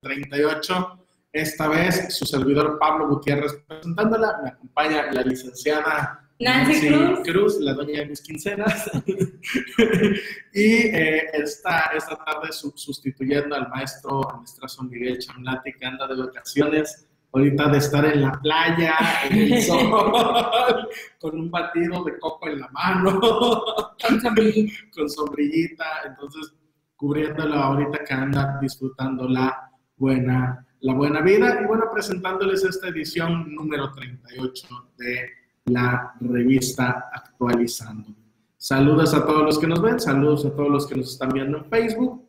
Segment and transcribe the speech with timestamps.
[0.00, 0.98] 38.
[1.32, 4.40] Esta vez su servidor Pablo Gutiérrez presentándola.
[4.42, 6.88] Me acompaña la licenciada Nancy,
[7.24, 7.58] Cruz.
[7.60, 8.90] la doña de mis quincenas.
[10.54, 14.20] y eh, esta, esta tarde sustituyendo al maestro,
[14.66, 18.96] Son Miguel Chamlati, que anda de vacaciones ahorita de estar en la playa,
[19.28, 20.88] en el sol,
[21.18, 24.74] con un batido de coco en la mano, con sombrillita.
[24.94, 26.54] con sombrillita, entonces
[26.96, 29.65] cubriéndola ahorita que anda disfrutando la
[29.96, 35.30] buena, la buena vida y bueno, presentándoles esta edición número 38 de
[35.66, 38.08] la revista Actualizando.
[38.56, 41.58] Saludos a todos los que nos ven, saludos a todos los que nos están viendo
[41.58, 42.28] en Facebook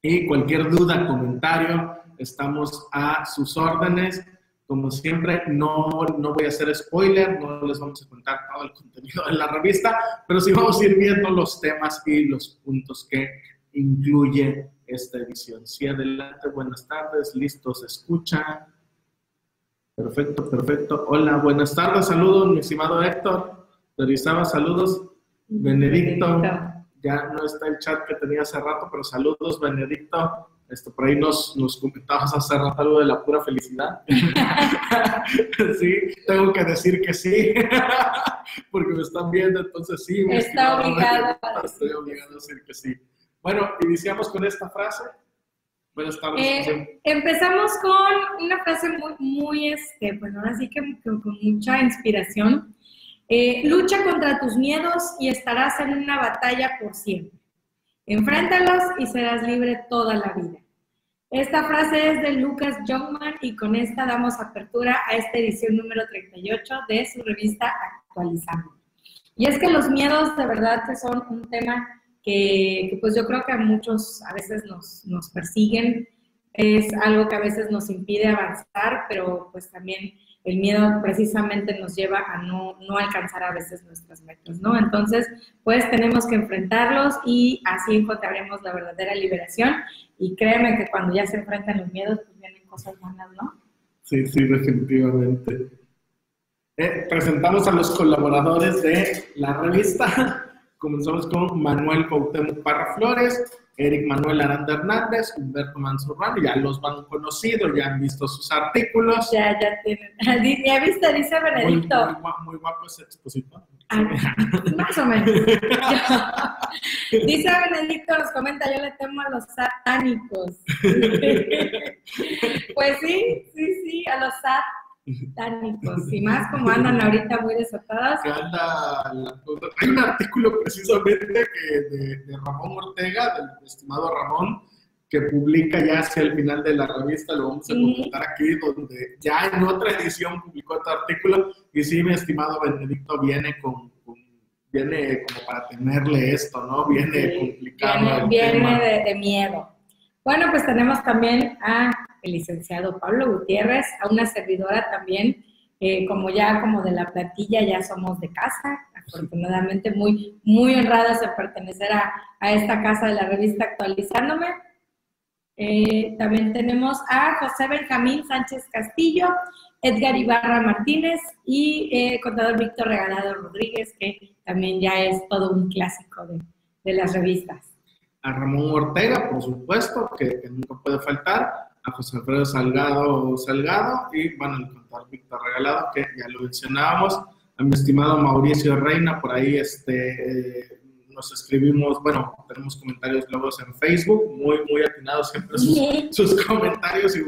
[0.00, 4.24] y cualquier duda, comentario, estamos a sus órdenes.
[4.66, 8.72] Como siempre, no, no voy a hacer spoiler, no les vamos a contar todo el
[8.72, 9.96] contenido de la revista,
[10.26, 13.28] pero sí vamos a ir viendo los temas y los puntos que
[13.74, 15.66] incluye esta edición.
[15.66, 18.66] Sí, adelante, buenas tardes, listos, escucha.
[19.94, 21.04] Perfecto, perfecto.
[21.08, 23.68] Hola, buenas tardes, saludos, mi estimado Héctor.
[23.96, 25.08] Revisaba saludos.
[25.48, 26.42] Benedicto,
[27.02, 30.48] ya no está el chat que tenía hace rato, pero saludos, Benedicto.
[30.70, 34.00] Esto, por ahí nos, nos comentabas hace rato algo de la pura felicidad.
[35.78, 35.92] sí,
[36.26, 37.52] tengo que decir que sí,
[38.70, 40.24] porque me están viendo, entonces sí.
[40.30, 41.38] Está obligado.
[41.62, 42.98] Estoy obligado a decir que sí.
[43.42, 45.02] Bueno, iniciamos con esta frase.
[45.94, 46.68] Buenas tardes.
[46.68, 52.74] Eh, empezamos con una frase muy, muy, este, bueno, así que con, mucha inspiración.
[53.28, 57.38] Eh, lucha contra tus miedos y estarás en una batalla por siempre.
[58.06, 60.58] Enfréntalos y serás libre toda la vida.
[61.30, 66.06] Esta frase es de Lucas Jungman y con esta damos apertura a esta edición número
[66.08, 67.72] 38 de su revista
[68.06, 68.76] Actualizando.
[69.34, 73.44] Y es que los miedos de verdad que son un tema que, pues yo creo
[73.44, 76.08] que a muchos a veces nos, nos persiguen,
[76.54, 80.14] es algo que a veces nos impide avanzar, pero pues también
[80.44, 84.76] el miedo precisamente nos lleva a no, no, alcanzar a veces nuestras metas, ¿no?
[84.76, 85.28] Entonces,
[85.62, 89.72] pues tenemos que enfrentarlos y así encontraremos la verdadera liberación.
[90.18, 93.54] Y créeme que cuando ya se enfrentan los miedos, pues vienen cosas buenas, ¿no?
[94.02, 95.68] Sí, sí, definitivamente.
[96.76, 100.51] Eh, presentamos a los colaboradores de la revista.
[100.82, 103.40] Comenzamos con Manuel Cuauhtémoc Parra Flores,
[103.76, 109.30] Eric Manuel Aranda Hernández, Humberto Manzurrano, ya los van conocido, ya han visto sus artículos.
[109.30, 110.10] Ya, ya tienen.
[110.64, 112.18] Ya viste, dice Benedicto.
[112.20, 113.62] Muy, muy, guapo ese expositor.
[113.90, 114.02] Ah,
[114.76, 115.30] más o menos.
[117.26, 120.56] dice Benedicto, nos comenta, yo le temo a los satánicos.
[122.74, 124.81] pues sí, sí, sí, a los satánicos
[126.12, 128.20] y más como andan ahorita muy desatadas.
[128.24, 134.62] hay un artículo precisamente que de, Ramón Ortega, del estimado Ramón,
[135.10, 139.16] que publica ya hacia el final de la revista, lo vamos a comentar aquí, donde
[139.20, 143.92] ya en otra edición publicó este artículo, y sí, mi estimado Benedicto viene con,
[144.72, 146.86] viene como para tenerle esto, ¿no?
[146.86, 148.28] Viene complicado.
[148.28, 149.68] Viene, de miedo.
[150.24, 151.90] Bueno, pues tenemos también a
[152.22, 155.44] el licenciado Pablo Gutiérrez, a una servidora también,
[155.80, 161.20] eh, como ya como de la plantilla, ya somos de casa, afortunadamente muy, muy honradas
[161.20, 162.12] de pertenecer a,
[162.52, 164.46] esta casa de la revista Actualizándome.
[165.56, 169.28] Eh, también tenemos a José Benjamín Sánchez Castillo,
[169.82, 175.68] Edgar Ibarra Martínez y eh, contador Víctor Regalado Rodríguez, que también ya es todo un
[175.68, 176.40] clásico de,
[176.84, 177.74] de las revistas.
[178.22, 184.08] A Ramón Ortega, por supuesto, que, que nunca puede faltar a José Alfredo Salgado Salgado
[184.12, 187.20] y, bueno, el contador Víctor Regalado, que ya lo mencionábamos,
[187.58, 193.74] a mi estimado Mauricio Reina, por ahí este, nos escribimos, bueno, tenemos comentarios luego en
[193.74, 195.78] Facebook, muy, muy atinados siempre sus,
[196.10, 197.22] sus comentarios y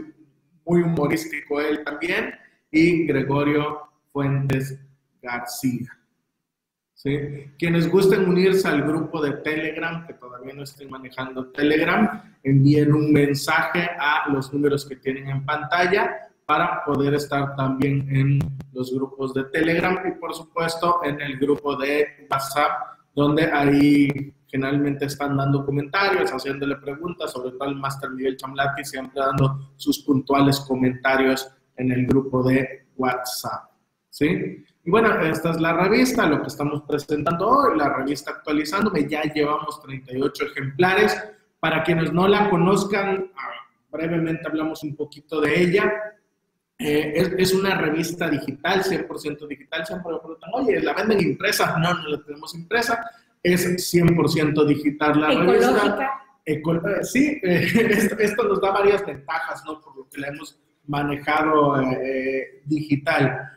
[0.65, 2.33] muy humorístico él también,
[2.71, 3.81] y Gregorio
[4.13, 4.79] Fuentes
[5.23, 5.91] García.
[7.59, 13.13] Quienes gusten unirse al grupo de Telegram, que todavía no estén manejando Telegram, envíen un
[13.13, 16.11] mensaje a los números que tienen en pantalla
[16.47, 18.39] para poder estar también en
[18.73, 22.73] los grupos de Telegram y por supuesto en el grupo de WhatsApp,
[23.15, 29.21] donde ahí generalmente están dando comentarios, haciéndole preguntas, sobre todo el Master Miguel Chamlati, siempre
[29.21, 33.71] dando sus puntuales comentarios en el grupo de WhatsApp.
[34.09, 34.65] ¿Sí?
[34.87, 39.23] Y bueno, esta es la revista, lo que estamos presentando hoy, la revista actualizándome, ya
[39.23, 41.19] llevamos 38 ejemplares.
[41.59, 43.49] Para quienes no la conozcan, ah,
[43.91, 45.91] brevemente hablamos un poquito de ella.
[46.79, 49.87] Eh, es, una revista digital, 100% digital.
[49.87, 51.79] Siempre me preguntan, oye, ¿la venden impresa?
[51.79, 53.03] No, no la tenemos impresa.
[53.43, 57.05] Es 100% digital la revista.
[57.05, 59.81] sí, esto, nos da varias ventajas, ¿no?
[59.81, 61.77] Por lo que la hemos manejado
[62.67, 63.51] digital.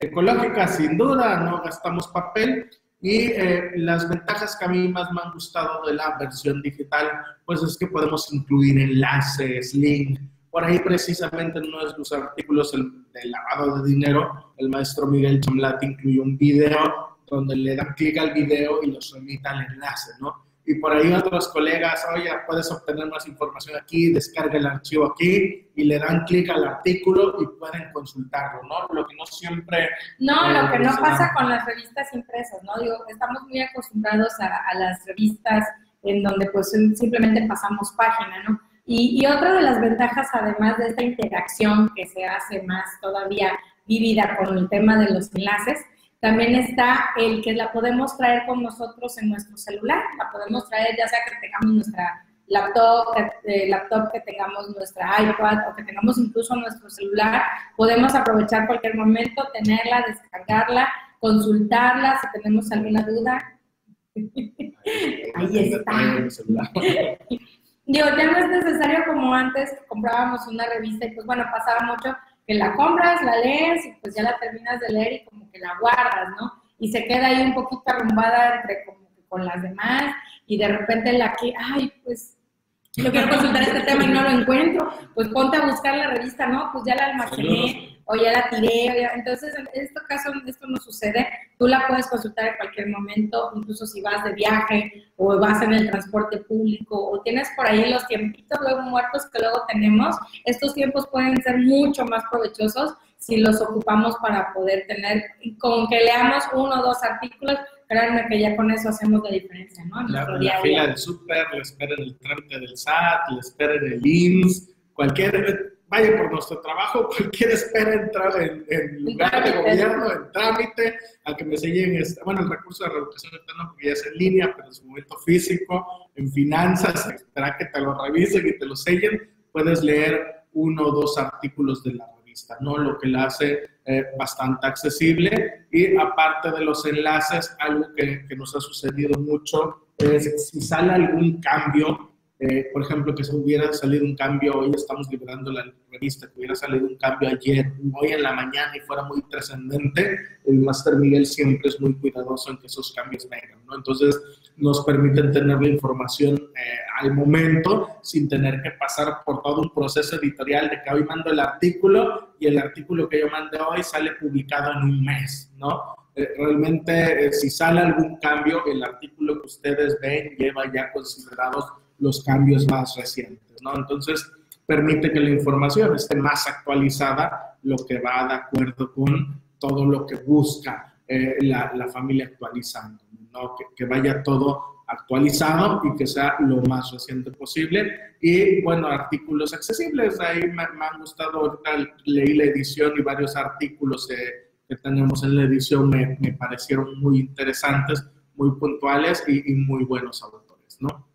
[0.00, 3.30] Ecológica, sin duda, no gastamos papel, y
[3.76, 7.06] las ventajas que a mí más me han gustado de la versión digital,
[7.44, 12.74] pues es que podemos incluir enlaces, links, por ahí precisamente en uno de sus artículos
[12.74, 17.94] el, de lavado de dinero, el maestro Miguel Chamlat incluyó un video donde le dan
[17.96, 20.47] clic al video y los remita al enlace, ¿no?
[20.68, 25.66] Y por ahí otros colegas, oye, puedes obtener más información aquí, descarga el archivo aquí
[25.74, 28.94] y le dan clic al artículo y pueden consultarlo, ¿no?
[28.94, 29.88] Lo que no siempre...
[30.18, 32.80] No, lo que no pasa con las revistas impresas, ¿no?
[32.82, 35.66] Digo, estamos muy acostumbrados a, a las revistas
[36.02, 38.60] en donde pues simplemente pasamos página, ¿no?
[38.90, 43.52] Y, otra de las ventajas, además de esta interacción que se hace más todavía
[43.86, 45.78] vivida con el tema de los enlaces,
[46.20, 50.02] también está el que la podemos traer con nosotros en nuestro celular.
[50.18, 55.06] La podemos traer ya sea que tengamos nuestra laptop, que, eh, laptop, que tengamos nuestra
[55.22, 57.42] iPad o que tengamos incluso nuestro celular.
[57.76, 60.88] Podemos aprovechar cualquier momento, tenerla, descargarla,
[61.20, 63.60] consultarla si tenemos alguna duda.
[65.36, 65.92] Ahí está.
[67.86, 72.16] Digo, ya no es necesario como antes comprábamos una revista y pues bueno, pasaba mucho
[72.48, 75.58] que la compras, la lees y pues ya la terminas de leer y como que
[75.58, 76.50] la guardas, ¿no?
[76.78, 80.14] Y se queda ahí un poquito arrumbada entre como que con las demás
[80.46, 82.38] y de repente la que, ay, pues
[82.96, 86.46] yo quiero consultar este tema y no lo encuentro, pues ponte a buscar la revista,
[86.46, 86.70] ¿no?
[86.72, 89.08] Pues ya la almacené o ya la tiré.
[89.14, 91.28] Entonces, en este caso, esto no sucede.
[91.58, 95.74] Tú la puedes consultar en cualquier momento, incluso si vas de viaje o vas en
[95.74, 100.16] el transporte público o tienes por ahí los tiempitos luego muertos que luego tenemos.
[100.44, 105.22] Estos tiempos pueden ser mucho más provechosos si los ocupamos para poder tener,
[105.58, 107.58] con que leamos uno o dos artículos,
[107.88, 110.08] créanme que ya con eso hacemos la diferencia, ¿no?
[110.08, 114.70] la, la fila del súper, le esperen el trámite del SAT, le esperen el IMSS,
[114.94, 120.98] cualquier vaya por nuestro trabajo, cualquier espera entrar en, en lugar de gobierno, en trámite,
[121.24, 124.14] a que me sellen, este, bueno, el recurso de revocación eterna porque ya es en
[124.14, 128.66] línea, pero en su momento físico, en finanzas, espera que te lo revisen y te
[128.66, 132.76] lo sellen, puedes leer uno o dos artículos de la revista, ¿no?
[132.76, 138.36] Lo que la hace eh, bastante accesible y aparte de los enlaces, algo que, que
[138.36, 142.07] nos ha sucedido mucho es si sale algún cambio
[142.40, 146.38] eh, por ejemplo, que se hubiera salido un cambio, hoy estamos liberando la revista, que
[146.38, 150.96] hubiera salido un cambio ayer, hoy en la mañana y fuera muy trascendente, el Master
[150.96, 153.74] Miguel siempre es muy cuidadoso en que esos cambios vengan, ¿no?
[153.74, 154.20] Entonces,
[154.56, 159.74] nos permiten tener la información eh, al momento sin tener que pasar por todo un
[159.74, 163.82] proceso editorial de que hoy mando el artículo y el artículo que yo mandé hoy
[163.82, 165.96] sale publicado en un mes, ¿no?
[166.14, 171.64] Eh, realmente, si sale algún cambio, el artículo que ustedes ven lleva ya considerados
[171.98, 173.76] los cambios más recientes, ¿no?
[173.76, 174.30] Entonces,
[174.66, 180.06] permite que la información esté más actualizada, lo que va de acuerdo con todo lo
[180.06, 183.02] que busca eh, la, la, familia actualizando,
[183.32, 183.54] ¿no?
[183.56, 187.92] Que, que, vaya todo actualizado y que sea lo más reciente posible.
[188.20, 193.36] Y bueno, artículos accesibles, ahí me, me han gustado, ahorita leí la edición y varios
[193.36, 199.54] artículos que tenemos en la edición me, me, parecieron muy interesantes, muy puntuales y, y
[199.54, 201.07] muy buenos autores, ¿no?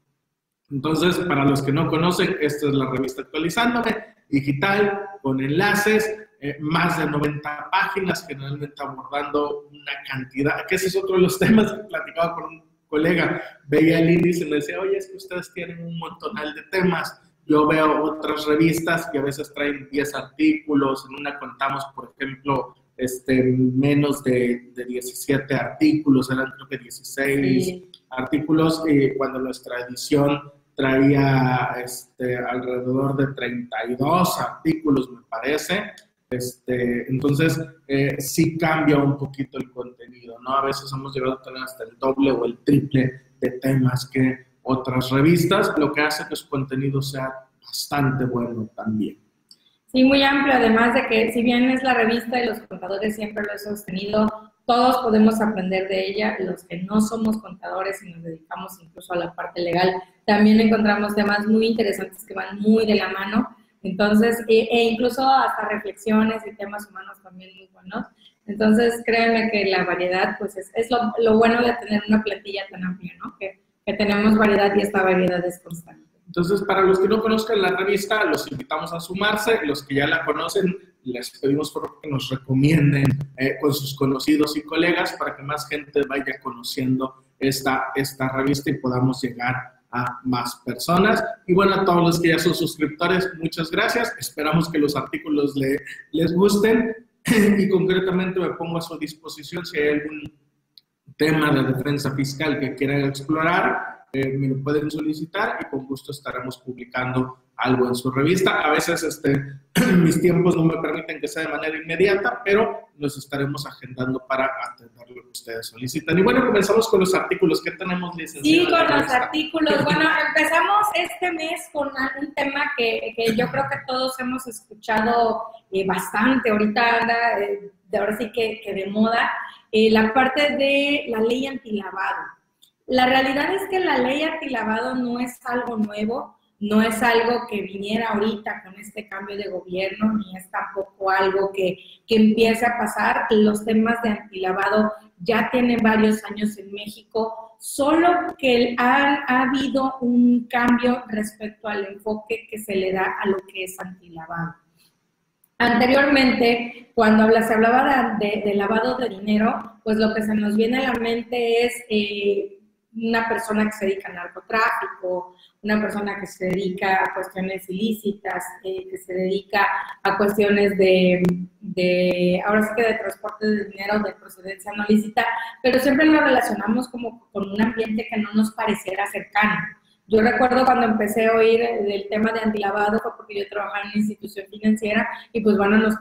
[0.73, 3.95] Entonces, para los que no conocen, esta es la revista Actualizándome,
[4.27, 10.95] digital, con enlaces, eh, más de 90 páginas, generalmente abordando una cantidad, que ese es
[10.95, 14.79] otro de los temas que platicaba con un colega, veía el índice y me decía,
[14.79, 19.21] oye, es que ustedes tienen un montonal de temas, yo veo otras revistas que a
[19.21, 26.31] veces traen 10 artículos, en una contamos, por ejemplo, este, menos de, de 17 artículos,
[26.31, 27.91] eran creo que 16 sí.
[28.09, 30.41] artículos, y cuando nuestra edición
[30.75, 35.91] traía este, alrededor de 32 artículos, me parece.
[36.29, 40.57] Este, entonces, eh, sí cambia un poquito el contenido, ¿no?
[40.57, 44.53] A veces hemos llegado a tener hasta el doble o el triple de temas que
[44.63, 47.31] otras revistas, lo que hace que su contenido sea
[47.63, 49.19] bastante bueno también.
[49.91, 53.43] Sí, muy amplio, además de que si bien es la revista y los contadores siempre
[53.43, 54.27] lo he sostenido,
[54.65, 59.17] todos podemos aprender de ella, los que no somos contadores y nos dedicamos incluso a
[59.17, 59.93] la parte legal,
[60.25, 65.27] también encontramos temas muy interesantes que van muy de la mano, entonces, e, e incluso
[65.29, 68.07] hasta reflexiones y temas humanos también muy buenos.
[68.45, 72.63] Entonces, créanme que la variedad, pues es, es lo, lo, bueno de tener una plantilla
[72.69, 73.35] tan amplia, ¿no?
[73.37, 76.03] Que, que tenemos variedad y esta variedad es constante.
[76.25, 79.59] Entonces, para los que no conozcan la revista, los invitamos a sumarse.
[79.65, 83.05] Los que ya la conocen, les pedimos por que nos recomienden
[83.37, 88.69] eh, con sus conocidos y colegas para que más gente vaya conociendo esta, esta revista
[88.69, 91.23] y podamos llegar a más personas.
[91.47, 94.13] Y bueno, a todos los que ya son suscriptores, muchas gracias.
[94.19, 95.79] Esperamos que los artículos le,
[96.11, 96.93] les gusten
[97.57, 100.33] y concretamente me pongo a su disposición si hay algún
[101.15, 106.11] tema de defensa fiscal que quieran explorar, eh, me lo pueden solicitar y con gusto
[106.11, 108.61] estaremos publicando algo en su revista.
[108.61, 109.43] A veces este,
[109.97, 114.49] mis tiempos no me permiten que sea de manera inmediata, pero los estaremos agendando para
[114.71, 116.17] atender lo que ustedes solicitan.
[116.17, 117.61] Y bueno, comenzamos con los artículos.
[117.63, 118.65] ¿Qué tenemos, licenciada?
[118.65, 119.73] Sí, con los artículos.
[119.83, 125.43] Bueno, empezamos este mes con un tema que, que yo creo que todos hemos escuchado
[125.71, 126.49] eh, bastante.
[126.49, 129.29] Ahorita anda, eh, de ahora sí que, que de moda,
[129.71, 132.23] eh, la parte de la ley antilavado.
[132.87, 137.61] La realidad es que la ley antilavado no es algo nuevo no es algo que
[137.61, 141.77] viniera ahorita con este cambio de gobierno, ni es tampoco algo que,
[142.07, 143.25] que empiece a pasar.
[143.31, 149.97] Los temas de antilavado ya tienen varios años en México, solo que ha, ha habido
[149.99, 154.55] un cambio respecto al enfoque que se le da a lo que es antilavado.
[155.57, 160.93] Anteriormente, cuando se hablaba de, lavado de dinero, pues lo que se nos viene a
[160.93, 162.59] la mente es eh,
[162.95, 168.43] una persona que se dedica al narcotráfico, una persona que se dedica a cuestiones ilícitas,
[168.63, 169.65] eh, que se dedica
[170.03, 171.23] a cuestiones de,
[171.61, 175.25] de, ahora sí que de transporte de dinero de procedencia no lícita,
[175.61, 179.55] pero siempre lo relacionamos como con un ambiente que no nos pareciera cercano.
[180.07, 183.87] Yo recuerdo cuando empecé a oír del tema de antilavado fue porque yo trabajaba en
[183.87, 185.95] una institución financiera y pues bueno, nos,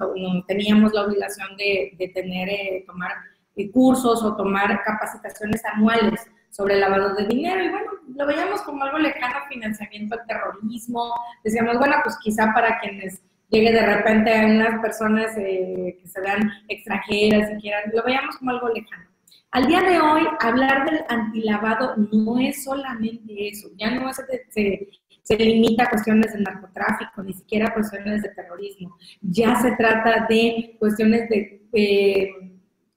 [0.46, 3.12] teníamos la obligación de, de tener, eh, tomar
[3.54, 6.20] eh, cursos o tomar capacitaciones anuales
[6.52, 11.14] sobre lavado de dinero y bueno, lo veíamos como algo lejano financiamiento al terrorismo.
[11.42, 16.20] Decíamos, bueno, pues quizá para quienes llegue de repente a unas personas eh, que se
[16.20, 19.08] vean extranjeras y quieran, lo veíamos como algo lejano.
[19.50, 24.24] Al día de hoy, hablar del antilavado no es solamente eso, ya no se,
[25.22, 30.26] se limita a cuestiones de narcotráfico, ni siquiera a cuestiones de terrorismo, ya se trata
[30.28, 32.51] de cuestiones de eh,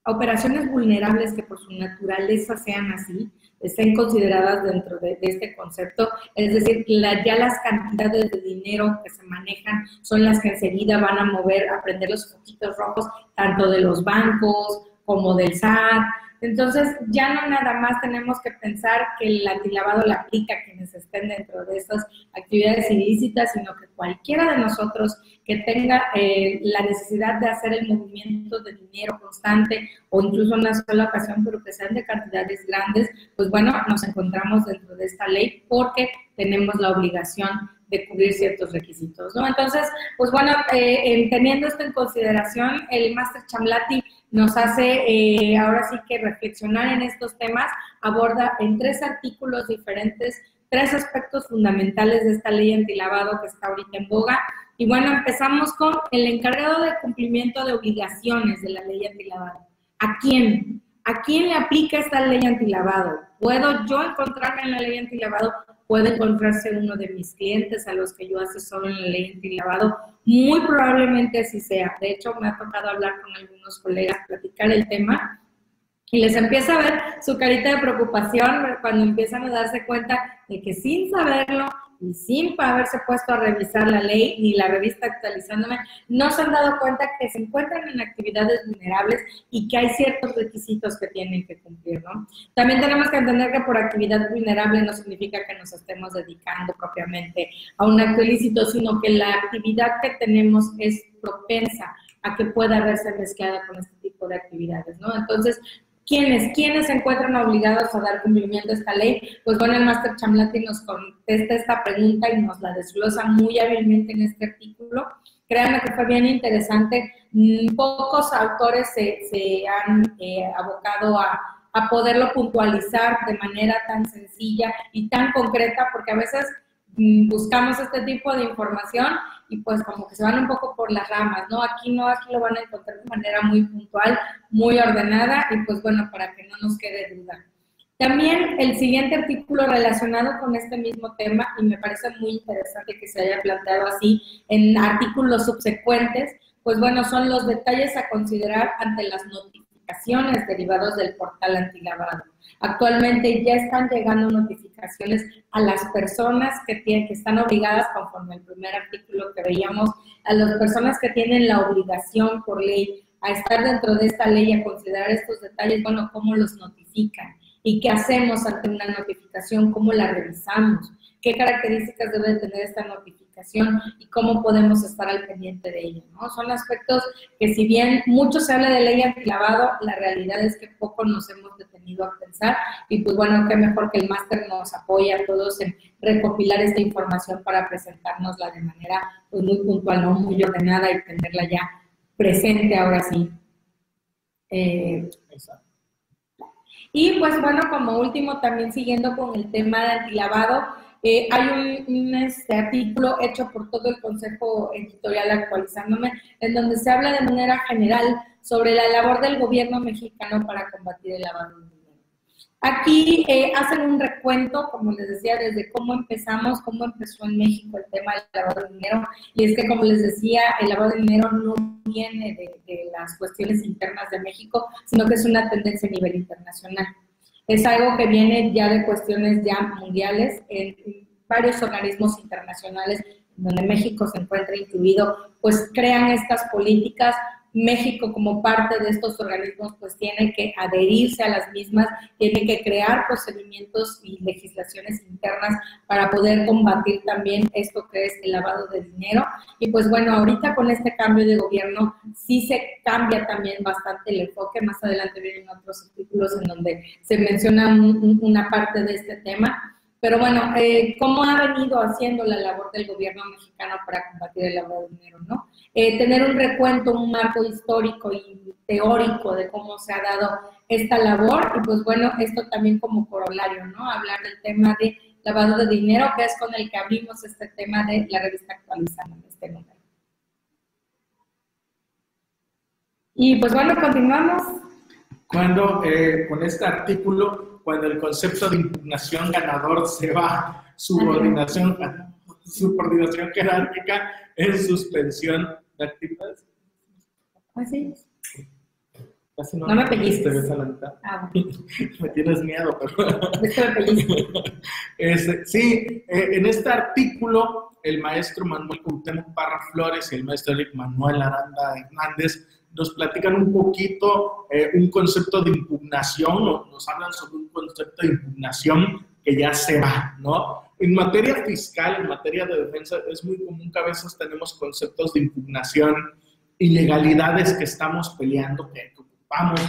[0.06, 6.10] operaciones vulnerables que por su naturaleza sean así, estén consideradas dentro de, este concepto.
[6.36, 11.18] Es decir, ya las cantidades de dinero que se manejan son las que enseguida van
[11.18, 16.04] a mover, a prender los foquitos rojos, tanto de los bancos como del SAT,
[16.42, 20.94] entonces, ya no nada más tenemos que pensar que el antilavado le aplica a quienes
[20.94, 26.82] estén dentro de estas actividades ilícitas, sino que cualquiera de nosotros que tenga eh, la
[26.82, 31.72] necesidad de hacer el movimiento de dinero constante o incluso una sola ocasión, pero que
[31.72, 36.92] sean de cantidades grandes, pues bueno, nos encontramos dentro de esta ley porque tenemos la
[36.92, 39.48] obligación de cubrir ciertos requisitos, ¿no?
[39.48, 39.88] Entonces,
[40.18, 45.98] pues bueno, eh, teniendo esto en consideración, el Master Chamlati nos hace eh, ahora sí
[46.08, 52.52] que reflexionar en estos temas, aborda en tres artículos diferentes tres aspectos fundamentales de esta
[52.52, 54.40] ley antilavado que está ahorita en boga.
[54.78, 59.60] Y bueno, empezamos con el encargado de cumplimiento de obligaciones de la ley antilavado.
[60.00, 60.82] ¿A quién?
[61.06, 63.20] ¿A quién le aplica esta ley antilavado?
[63.40, 65.54] ¿Puedo yo encontrarme en la ley antilavado?
[65.88, 69.96] ¿Puede encontrarse uno de mis clientes a los que yo asesoro en la ley antilavado?
[70.26, 71.96] Muy probablemente así sea.
[72.02, 75.42] De hecho, me ha tocado hablar con algunos colegas, platicar el tema
[76.12, 80.62] y les empieza a ver su carita de preocupación cuando empiezan a darse cuenta de
[80.62, 81.68] que sin saberlo
[82.00, 86.52] y sin haberse puesto a revisar la ley ni la revista actualizándome, no se han
[86.52, 89.22] dado cuenta que se encuentran en actividades vulnerables
[89.52, 92.28] y que hay ciertos requisitos que tienen que cumplir, ¿no?
[92.54, 97.50] También tenemos que entender que por actividad vulnerable no significa que nos estemos dedicando propiamente
[97.78, 102.84] a un acto ilícito, sino que la actividad que tenemos es propensa a que pueda
[102.84, 105.16] verse mezclada con este tipo de actividades, ¿no?
[105.16, 105.60] Entonces,
[106.08, 106.54] ¿Quiénes?
[106.54, 109.28] ¿Quiénes se encuentran obligados a dar cumplimiento a esta ley?
[109.44, 114.14] Pues bueno, el Master Chamlati nos contesta esta pregunta y nos la desglosa muy hábilmente
[114.14, 115.08] en este artículo.
[115.50, 117.12] Créanme que fue bien interesante.
[117.32, 121.42] Mm, pocos autores se, han eh, abocado a,
[121.74, 126.46] a poderlo puntualizar de manera tan sencilla y tan concreta, porque a veces
[126.98, 129.08] mm, buscamos este tipo de información
[129.50, 131.62] y pues como que se van un poco por las ramas, ¿no?
[131.62, 135.82] Aquí no, aquí lo van a encontrar de manera muy puntual, muy ordenada y pues
[135.82, 137.46] bueno, para que no nos quede duda.
[137.98, 143.08] También el siguiente artículo relacionado con este mismo tema, y me parece muy interesante que
[143.08, 149.04] se haya planteado así en artículos subsecuentes, pues bueno, son los detalles a considerar ante
[149.04, 149.24] las
[150.48, 152.24] derivados del portal antilavado.
[152.60, 158.42] Actualmente ya están llegando notificaciones a las personas que, tienen, que están obligadas, conforme al
[158.42, 159.90] primer artículo que veíamos,
[160.24, 164.54] a las personas que tienen la obligación por ley a estar dentro de esta ley,
[164.54, 167.36] a considerar estos detalles, bueno, cómo los notifican.
[167.64, 169.72] ¿Y qué hacemos ante una notificación?
[169.72, 170.92] ¿Cómo la revisamos?
[171.22, 173.25] ¿Qué características debe tener esta notificación
[174.00, 176.02] y cómo podemos estar al pendiente de ella?
[176.14, 176.30] ¿no?
[176.30, 177.04] Son aspectos
[177.40, 181.30] que si bien mucho se habla de ley antilavado, la realidad es que poco nos
[181.30, 182.58] hemos detenido a pensar
[182.90, 186.82] y pues bueno, qué mejor que el máster nos apoye a todos en recopilar esta
[186.82, 190.12] información para presentárnosla de manera pues, muy puntual, ¿no?
[190.14, 191.70] muy ordenada y tenerla ya
[192.18, 193.32] presente ahora sí.
[194.50, 195.10] Eh,
[196.98, 200.64] y pues bueno, como último, también siguiendo con el tema de antilavado,
[201.08, 206.90] eh, hay un, este, artículo hecho por todo el Consejo Editorial actualizándome, en donde se
[206.90, 211.66] habla de manera general sobre la labor del gobierno mexicano para combatir el lavado de
[211.66, 211.76] dinero.
[212.60, 217.78] Aquí eh, hacen un recuento, como les decía, desde cómo empezamos, cómo empezó en México
[217.78, 219.08] el tema del lavado de dinero.
[219.36, 221.54] Y es que, como les decía, el lavado de dinero no
[221.86, 222.36] viene
[222.66, 226.88] de, las cuestiones internas de México, sino que es una tendencia a nivel internacional.
[227.48, 230.76] Es algo que viene ya de cuestiones ya mundiales en
[231.28, 233.04] varios organismos internacionales
[233.38, 237.16] donde México se encuentra incluido, pues crean estas políticas
[237.56, 241.88] México como parte de estos organismos pues tiene que adherirse a las mismas,
[242.20, 245.58] tiene que crear procedimientos y legislaciones internas
[245.88, 249.26] para poder combatir también esto que es el lavado de dinero.
[249.60, 254.22] Y pues bueno, ahorita con este cambio de gobierno sí se cambia también bastante el
[254.22, 254.62] enfoque.
[254.62, 259.75] Más adelante vienen otros artículos en donde se menciona una parte de este tema.
[260.06, 264.54] Pero bueno, eh, ¿cómo ha venido haciendo la labor del gobierno mexicano para combatir el
[264.54, 265.18] lavado de dinero?
[265.28, 265.48] ¿no?
[265.74, 271.00] Eh, tener un recuento, un marco histórico y teórico de cómo se ha dado esta
[271.00, 273.90] labor y pues bueno, esto también como corolario, ¿no?
[273.90, 277.84] Hablar del tema de lavado de dinero, que es con el que abrimos este tema
[277.88, 279.76] de la revista actualizada en este número.
[283.16, 284.44] Y pues bueno, continuamos.
[285.26, 291.76] Cuando eh, con este artículo, cuando el concepto de impugnación ganador se va, subordinación,
[292.46, 296.46] subordinación jerárquica en suspensión de actividades.
[297.56, 298.08] Así es.
[299.36, 300.52] Casi no, no me pellizques.
[300.52, 300.94] a la mitad.
[301.04, 301.32] Ah,
[302.00, 303.32] me tienes miedo, pero...
[305.00, 310.54] este, sí, eh, en este artículo, el maestro Manuel Cuauhtémoc Parra Flores y el maestro
[310.54, 316.88] Eric Manuel Aranda Hernández nos platican un poquito eh, un concepto de impugnación, o nos
[316.90, 320.62] hablan sobre un concepto de impugnación que ya se va, ¿no?
[320.78, 325.14] En materia fiscal, en materia de defensa, es muy común que a veces tenemos conceptos
[325.14, 325.96] de impugnación,
[326.60, 329.62] ilegalidades que estamos peleando, que ocupamos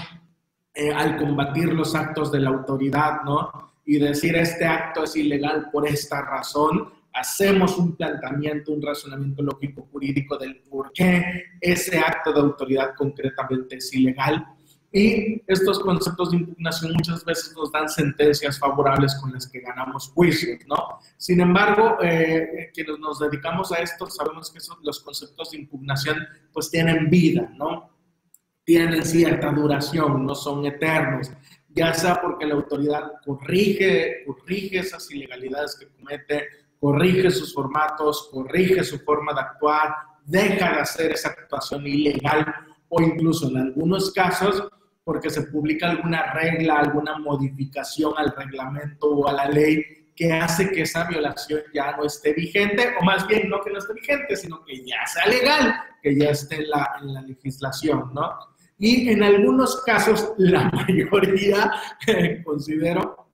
[0.75, 3.51] eh, al combatir los actos de la autoridad, ¿no?
[3.85, 9.89] Y decir este acto es ilegal por esta razón, hacemos un planteamiento, un razonamiento lógico
[9.91, 14.47] jurídico del por qué ese acto de autoridad concretamente es ilegal
[14.93, 20.11] y estos conceptos de impugnación muchas veces nos dan sentencias favorables con las que ganamos
[20.11, 21.01] juicios, ¿no?
[21.17, 26.19] Sin embargo, eh, quienes nos dedicamos a esto sabemos que los conceptos de impugnación
[26.53, 27.91] pues tienen vida, ¿no?
[28.65, 31.31] Tienen cierta duración, no son eternos,
[31.69, 36.47] ya sea porque la autoridad corrige, corrige esas ilegalidades que comete,
[36.87, 39.93] corrige sus formatos, corrige su forma de actuar,
[40.25, 42.47] deja de hacer esa actuación ilegal
[42.89, 44.69] o incluso en algunos casos
[45.03, 50.71] porque se publica alguna regla, alguna modificación al reglamento o a la ley que hace
[50.71, 54.37] que esa violación ya no esté vigente, o más bien no que no esté vigente,
[54.37, 58.31] sino que ya sea legal, que ya esté en la, legislación, ¿no?
[58.79, 61.73] Y en algunos casos, la mayoría,
[62.45, 63.27] considero,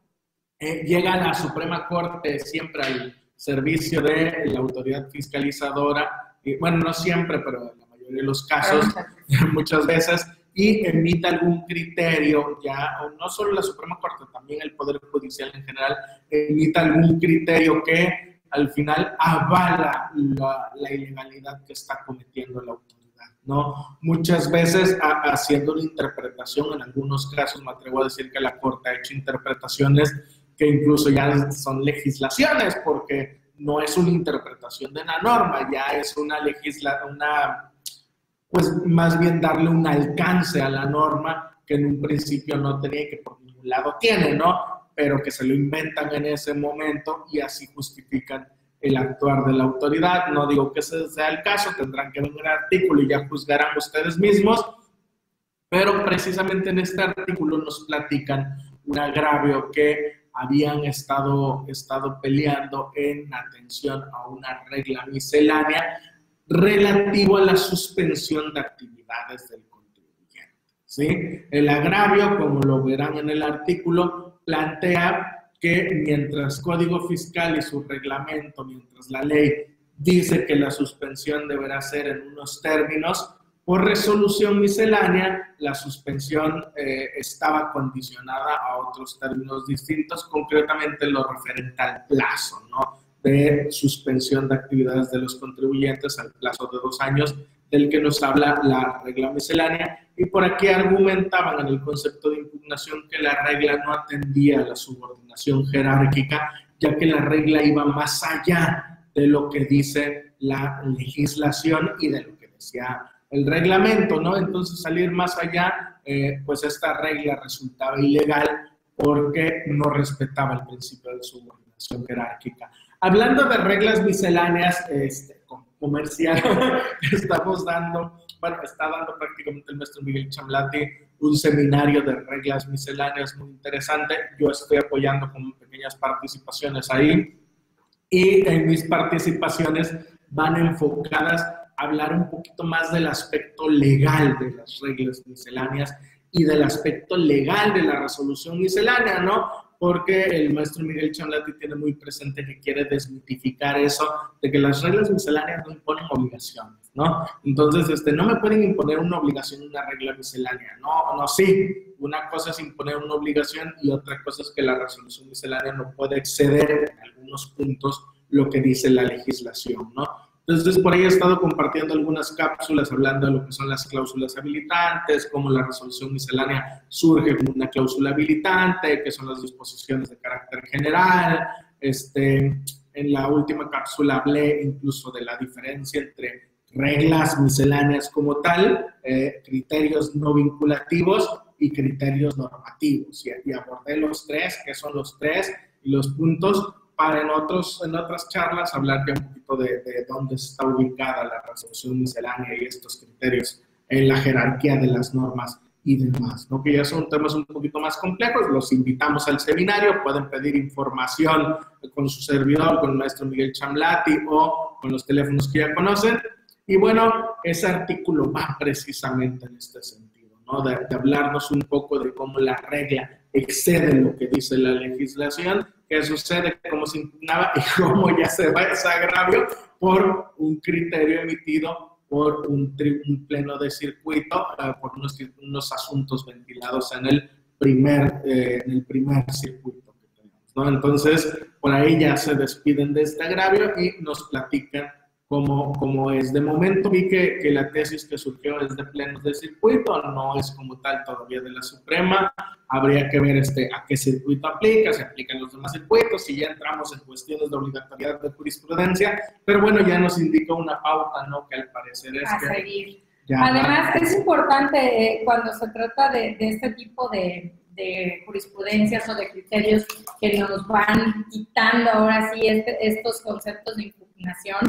[0.59, 6.79] eh, llega a la Suprema Corte siempre al servicio de la autoridad fiscalizadora, y, bueno,
[6.79, 8.87] no siempre, pero en la mayoría de los casos,
[9.53, 10.25] muchas veces,
[10.55, 15.51] y emita algún criterio, ya, o no solo la Suprema Corte, también el Poder Judicial
[15.55, 15.97] en general,
[16.31, 23.99] emita algún criterio que al final avala la, ilegalidad que está cometiendo la autoridad, ¿no?
[24.03, 28.89] Muchas veces haciendo una interpretación, en algunos casos me atrevo a decir que la Corte
[28.89, 30.15] ha hecho interpretaciones
[30.57, 36.17] que incluso ya son legislaciones, porque no es una interpretación de la norma, ya es
[36.17, 37.73] una legisla una
[38.53, 43.09] pues más bien darle un alcance a la norma que en un principio no tenía
[43.09, 44.61] que por ningún lado tiene, ¿no?
[44.95, 48.47] Pero que se lo inventan en ese momento y así justifican
[48.79, 50.29] el actuar de la autoridad.
[50.29, 53.79] No digo que ese sea el caso, tendrán que ver el artículo y ya juzgarán
[53.79, 54.63] ustedes mismos,
[55.71, 63.33] pero precisamente en este artículo nos platican un agravio que habían estado, estado peleando en
[63.33, 66.01] atención a una regla miscelánea
[66.47, 70.59] relativo a la suspensión de actividades del contribuyente.
[70.85, 71.47] ¿sí?
[71.51, 77.83] El agravio, como lo verán en el artículo, plantea que mientras Código Fiscal y su
[77.83, 79.67] reglamento, mientras la ley
[79.97, 87.11] dice que la suspensión deberá ser en unos términos, por resolución miscelánea, la suspensión eh,
[87.17, 93.03] estaba condicionada a otros términos distintos, concretamente lo referente al plazo, ¿no?
[93.23, 97.37] de suspensión de actividades de los contribuyentes al plazo de dos años,
[97.71, 100.09] del que nos habla la regla miscelánea.
[100.17, 104.69] Y por aquí argumentaban en el concepto de impugnación que la regla no atendía a
[104.69, 110.83] la subordinación jerárquica, ya que la regla iba más allá de lo que dice la
[110.85, 114.37] legislación y de lo que decía el reglamento, ¿no?
[114.37, 121.17] Entonces salir más allá, eh, pues esta regla resultaba ilegal porque no respetaba el principio
[121.17, 122.71] de subordinación jerárquica.
[123.01, 125.43] Hablando de reglas misceláneas este,
[127.13, 130.89] estamos dando, bueno, está dando prácticamente el maestro Miguel Chamlati
[131.21, 134.15] un seminario de reglas misceláneas muy interesante.
[134.39, 137.41] Yo estoy apoyando con pequeñas participaciones ahí
[138.11, 139.97] y en mis participaciones
[140.29, 145.95] van enfocadas hablar un poquito más del aspecto legal de las reglas misceláneas
[146.33, 149.51] y del aspecto legal de la resolución miscelánea, ¿no?
[149.79, 154.09] Porque el maestro Miguel Chamlati tiene muy presente que quiere desmitificar eso
[154.41, 157.27] de que las reglas misceláneas no imponen obligaciones, ¿no?
[157.45, 161.95] Entonces, este, no me pueden imponer una obligación una regla miscelánea, no, no, sí.
[161.99, 165.93] Una cosa es imponer una obligación y otra cosa es que la resolución miscelánea no
[165.95, 170.32] puede exceder en algunos puntos lo que dice la legislación, ¿no?
[170.47, 174.37] Entonces, por ahí he estado compartiendo algunas cápsulas hablando de lo que son las cláusulas
[174.37, 180.19] habilitantes, cómo la resolución miscelánea surge como una cláusula habilitante, qué son las disposiciones de
[180.19, 181.47] carácter general.
[181.81, 182.61] Este,
[182.93, 189.43] en la última cápsula hablé incluso de la diferencia entre reglas misceláneas como tal, eh,
[189.45, 193.25] criterios no vinculativos y criterios normativos.
[193.25, 195.53] Y, y abordé los tres, que son los tres,
[195.83, 200.35] y los puntos para en, otros, en otras charlas hablar ya un poquito de, dónde
[200.35, 205.97] está ubicada la resolución miscelánea y estos criterios en la jerarquía de las normas y
[205.97, 206.63] demás, ¿no?
[206.63, 208.49] que ya son temas un poquito más complejos.
[208.51, 211.57] Los invitamos al seminario, pueden pedir información
[211.95, 216.21] con su servidor, con el maestro Miguel Chamlati o con los teléfonos que ya conocen.
[216.67, 220.63] Y bueno, ese artículo va precisamente en este sentido, ¿no?
[220.63, 225.67] de, de hablarnos un poco de cómo la regla excede lo que dice la legislación
[225.93, 229.47] qué sucede, cómo se impugnaba y cómo ya se va ese agravio
[229.79, 232.75] por un criterio emitido por un,
[233.29, 238.85] pleno de circuito, eh, por unos, unos, asuntos ventilados en el primer, eh, en el
[238.87, 239.95] primer circuito.
[240.57, 240.69] ¿no?
[240.69, 244.87] Entonces, por ahí ya se despiden de este agravio y nos platican
[245.33, 246.31] cómo, cómo es.
[246.31, 250.39] De momento vi que, que, la tesis que surgió es de plenos de circuito, no
[250.39, 252.35] es como tal todavía de la Suprema
[252.69, 256.49] habría que ver este, a qué circuito aplica, se aplican los demás circuitos, si ya
[256.49, 261.49] entramos en cuestiones de obligatoriedad de jurisprudencia, pero bueno, ya nos indica una pauta, ¿no?
[261.49, 262.31] Que al parecer es...
[262.31, 263.03] A seguir.
[263.35, 269.15] Además, es importante eh, cuando se trata de, de este tipo de, de, jurisprudencias o
[269.15, 269.87] de criterios
[270.21, 274.61] que nos van quitando ahora sí este, estos conceptos de impugnación,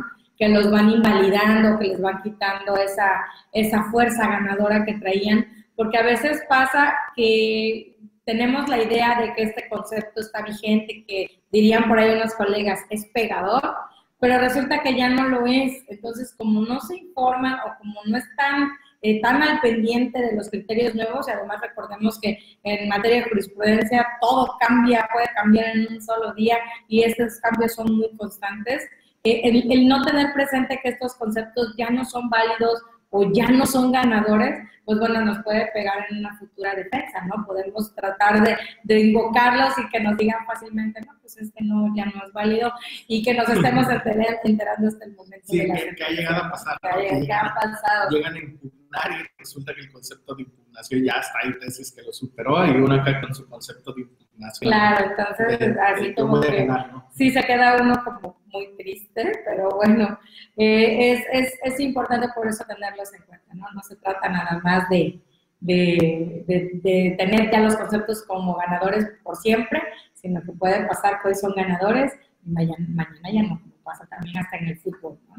[0.43, 5.97] que los van invalidando, que les van quitando esa, esa fuerza ganadora que traían, porque
[5.97, 11.88] a veces pasa que tenemos la idea de que este concepto está vigente, que dirían
[11.88, 13.73] por ahí unos colegas, es pegador,
[14.19, 15.86] pero resulta que ya no lo es.
[15.88, 18.69] Entonces, como no se informan o como no están
[19.01, 23.29] eh, tan al pendiente de los criterios nuevos, y además recordemos que en materia de
[23.29, 26.58] jurisprudencia todo cambia, puede cambiar en un solo día
[26.89, 28.84] y estos cambios son muy constantes.
[29.25, 33.65] Eh, el no tener presente que estos conceptos ya no son válidos o ya no
[33.65, 37.45] son ganadores, pues bueno, nos puede pegar en una futura defensa, ¿no?
[37.45, 42.05] Podemos tratar de, de invocarlos y que nos digan fácilmente, no, pues este no, ya
[42.05, 42.73] no es válido
[43.07, 43.86] y que nos estemos
[44.43, 45.45] enterando hasta el momento.
[45.47, 46.77] Sí, que, ha llegado a pasar.
[46.81, 48.09] Que, ha pasado.
[48.09, 52.01] Llegan a impugnar y resulta que el concepto de impugnación ya está, hay tesis que
[52.01, 54.71] lo superó y uno acá con su concepto de impugnación.
[54.71, 56.67] Claro, entonces así como que
[57.12, 60.19] sí se queda uno como muy triste, pero bueno,
[60.57, 63.65] eh, es, es, es, importante por eso tenerlos en cuenta, ¿no?
[63.73, 65.19] No se trata nada más de,
[65.59, 66.43] de,
[66.83, 69.81] de, tener ya los conceptos como ganadores por siempre,
[70.13, 72.13] sino que pueden pasar que hoy son ganadores
[72.45, 75.36] y mañana, mañana ya no, como pasa también hasta en el fútbol, ¿no?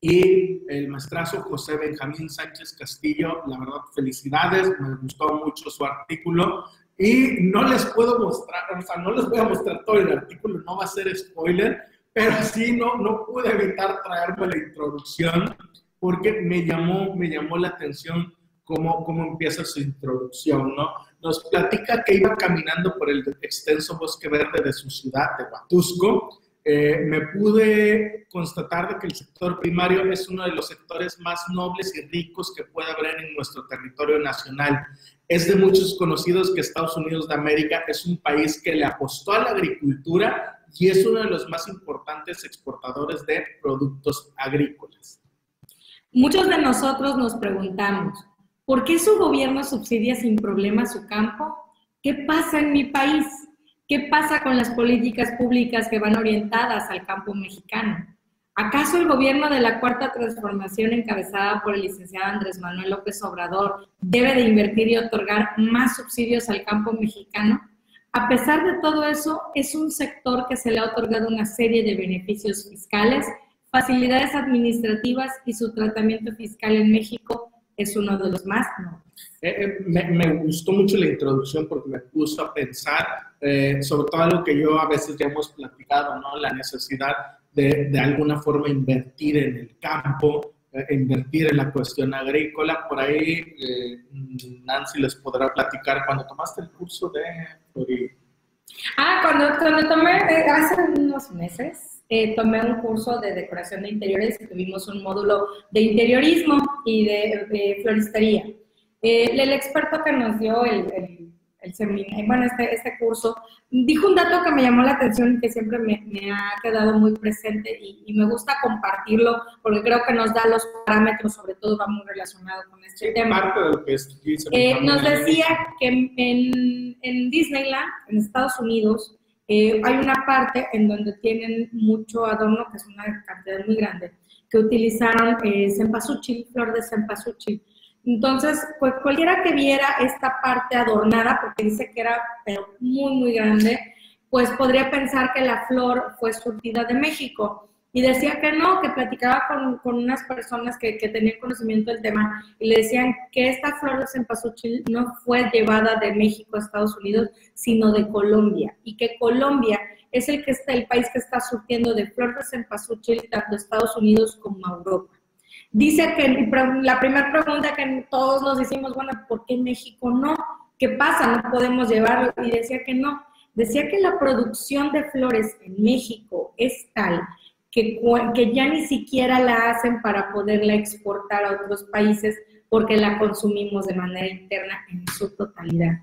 [0.00, 6.64] y el maestrazo José Benjamín Sánchez Castillo, la verdad, felicidades, me gustó mucho su artículo
[6.96, 10.62] y no les puedo mostrar, o sea, no les voy a mostrar todo el artículo,
[10.64, 11.80] no va a ser spoiler,
[12.12, 15.56] pero sí no, no pude evitar traerme la introducción
[15.98, 18.32] porque me llamó, me llamó la atención
[18.64, 20.90] cómo, cómo empieza su introducción, ¿no?
[21.22, 26.40] Nos platica que iba caminando por el extenso bosque verde de su ciudad, de Huatusco.
[26.64, 31.40] Eh, me pude constatar de que el sector primario es uno de los sectores más
[31.52, 34.84] nobles y ricos que puede haber en nuestro territorio nacional.
[35.28, 39.32] Es de muchos conocidos que Estados Unidos de América es un país que le apostó
[39.32, 45.20] a la agricultura y es uno de los más importantes exportadores de productos agrícolas.
[46.12, 48.18] Muchos de nosotros nos preguntamos,
[48.68, 51.56] ¿Por qué su gobierno subsidia sin problema su campo?
[52.02, 53.24] ¿Qué pasa en mi país?
[53.88, 58.06] ¿Qué pasa con las políticas públicas que van orientadas al campo mexicano?
[58.54, 63.88] ¿Acaso el gobierno de la Cuarta Transformación encabezada por el licenciado Andrés Manuel López Obrador
[63.98, 67.62] debe de invertir y otorgar más subsidios al campo mexicano?
[68.12, 71.82] A pesar de todo eso, es un sector que se le ha otorgado una serie
[71.82, 73.26] de beneficios fiscales,
[73.70, 79.04] facilidades administrativas y su tratamiento fiscal en México es uno de los más, ¿no?
[79.40, 83.06] Eh, eh, me, gustó mucho la introducción porque me puso a pensar
[83.40, 86.36] eh, sobre todo algo que yo a veces ya hemos platicado, ¿no?
[86.38, 87.14] La necesidad
[87.52, 90.54] de, de alguna forma invertir en el campo,
[90.90, 92.86] invertir en la cuestión agrícola.
[92.88, 93.56] Por ahí
[94.64, 98.10] Nancy les podrá platicar cuando tomaste el curso de...
[98.96, 104.40] Ah, cuando, cuando tomé hace unos meses eh, tomé un curso de decoración de interiores
[104.40, 108.44] y tuvimos un módulo de interiorismo y de, floristería.
[109.02, 113.36] Eh, el experto que nos dio el, el, el seminario, bueno, este, este curso,
[113.70, 116.98] dijo un dato que me llamó la atención y que siempre me, me ha quedado
[116.98, 121.54] muy presente y, y, me gusta compartirlo porque creo que nos da los parámetros, sobre
[121.56, 123.40] todo va muy relacionado con este tema.
[123.42, 124.20] Parte de lo que es,
[124.52, 125.46] eh, nos decía
[125.80, 129.17] que en, en, Disneyland, en Estados Unidos,
[129.48, 134.12] eh, hay una parte en donde tienen mucho adorno, que es una cantidad muy grande,
[134.50, 137.62] que utilizaron eh, cempasúchil, flor de cempasúchil.
[138.04, 142.20] Entonces, pues cualquiera que viera esta parte adornada, porque dice que era
[142.78, 143.94] muy, muy grande,
[144.28, 147.67] pues podría pensar que la flor fue surtida de México.
[147.92, 152.02] Y decía que no, que platicaba con, con unas personas que, que, tenían conocimiento del
[152.02, 156.60] tema y le decían que esta flor de cempasúchil no fue llevada de México a
[156.60, 158.76] Estados Unidos, sino de Colombia.
[158.84, 159.80] Y que Colombia
[160.12, 163.96] es el, que está, el país que está surtiendo de flor de cempasúchil tanto Estados
[163.96, 165.14] Unidos como Europa.
[165.70, 166.28] Dice que
[166.82, 170.36] la primera pregunta que todos nos hicimos, bueno, ¿por qué México no?
[170.78, 171.42] ¿Qué pasa?
[171.42, 172.32] No podemos llevarlo.
[172.42, 173.22] Y decía que no.
[173.54, 177.20] Decía que la producción de flores en México es tal
[178.34, 182.38] que, ya ni siquiera la hacen para poderla exportar a otros países
[182.68, 185.98] porque la consumimos de manera interna en su totalidad.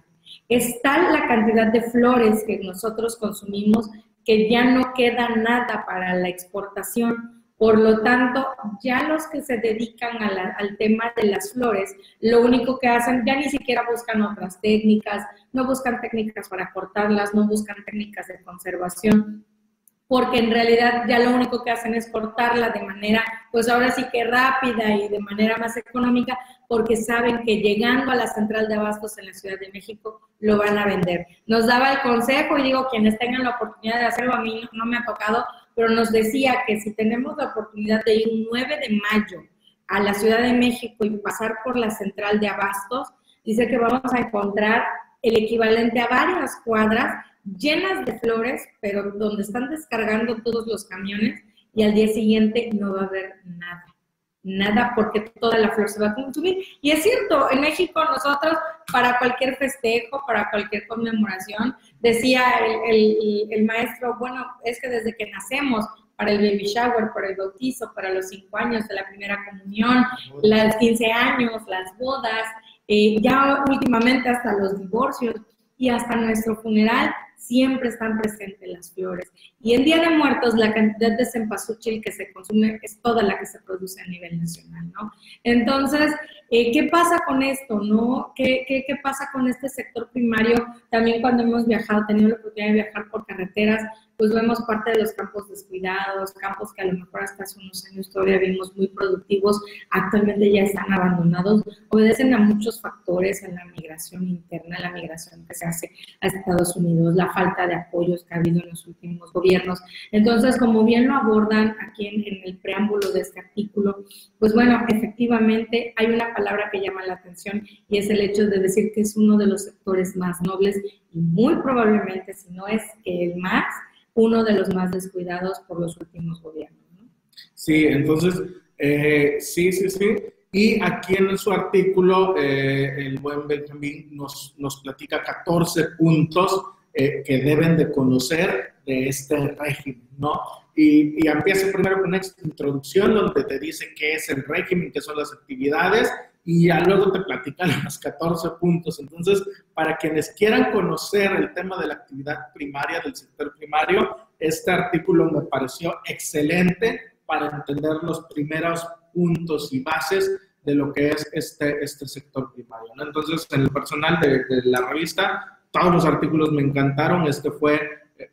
[0.49, 3.89] Es tal la cantidad de flores que nosotros consumimos
[4.23, 8.45] que ya no queda nada para la exportación por lo tanto,
[8.83, 13.37] ya los que se dedican al tema de las flores, lo único que hacen, ya
[13.37, 19.45] ni siquiera buscan otras técnicas, no buscan técnicas para cortarlas, no buscan técnicas de conservación,
[20.07, 24.05] porque en realidad ya lo único que hacen es cortarla de manera, pues ahora sí
[24.11, 26.37] que rápida y de manera más económica,
[26.67, 30.57] porque saben que llegando a la central de abastos en la Ciudad de México lo
[30.57, 31.25] van a vender.
[31.47, 34.85] Nos daba el consejo y digo, quienes tengan la oportunidad de hacerlo, a mí no
[34.85, 38.77] me ha tocado, pero nos decía que si tenemos la oportunidad de ir un 9
[38.77, 39.43] de mayo
[39.87, 43.07] a la Ciudad de México y pasar por la central de abastos,
[43.43, 44.83] dice que vamos a encontrar
[45.21, 51.43] el equivalente a varias cuadras llenas de flores, pero donde están descargando todos los camiones
[51.73, 53.85] y al día siguiente no va a haber nada.
[54.43, 56.63] Nada porque toda la flor se va a consumir.
[56.81, 58.55] Y es cierto, en México nosotros
[58.91, 65.15] para cualquier festejo, para cualquier conmemoración, decía el, el, el maestro, bueno, es que desde
[65.15, 69.07] que nacemos, para el baby shower, para el bautizo, para los cinco años de la
[69.07, 70.05] primera comunión,
[70.43, 72.45] los 15 años, las bodas,
[72.87, 75.35] eh, ya últimamente hasta los divorcios
[75.77, 79.31] y hasta nuestro funeral, siempre están presentes las flores.
[79.65, 83.39] Y en Día de Muertos, la cantidad de cempasúchil que se consume es toda la
[83.39, 85.11] que se produce a nivel nacional, ¿no?
[85.43, 86.13] Entonces,
[86.51, 88.31] eh, ¿qué pasa con esto, no?
[88.35, 90.67] ¿Qué, ¿Qué, qué, pasa con este sector primario?
[90.91, 93.81] También cuando hemos viajado, tenido la oportunidad de viajar por carreteras,
[94.17, 97.85] pues vemos parte de los campos descuidados, campos que a lo mejor hasta hace unos
[97.85, 103.65] años todavía vimos muy productivos, actualmente ya están abandonados, obedecen a muchos factores en la
[103.65, 108.33] migración interna, la migración que se hace a Estados Unidos, la falta de apoyos que
[108.35, 109.54] ha habido en los últimos gobiernos.
[110.11, 114.03] Entonces, como bien lo abordan aquí en, en el preámbulo de este artículo,
[114.39, 118.59] pues bueno, efectivamente hay una palabra que llama la atención y es el hecho de
[118.59, 120.81] decir que es uno de los sectores más nobles
[121.13, 123.65] y muy probablemente, si no es el más,
[124.13, 126.79] uno de los más descuidados por los últimos gobiernos.
[126.97, 127.09] ¿no?
[127.53, 128.41] Sí, entonces,
[128.77, 130.15] eh, sí, sí, sí.
[130.51, 137.23] Y aquí en su artículo, eh, el buen Benjamín nos, nos platica 14 puntos eh,
[137.25, 140.41] que deben de conocer de este régimen, ¿no?
[140.75, 145.01] Y, y, empieza primero con una introducción donde te dice qué es el régimen, qué
[145.01, 146.11] son las actividades,
[146.45, 148.99] y ya luego te platican los 14 puntos.
[148.99, 154.71] Entonces, para quienes quieran conocer el tema de la actividad primaria del sector primario, este
[154.71, 161.27] artículo me pareció excelente para entender los primeros puntos y bases de lo que es
[161.33, 162.93] este, este sector primario.
[162.95, 163.05] ¿no?
[163.05, 167.79] Entonces, en el personal de, de, la revista, todos los artículos me encantaron, este fue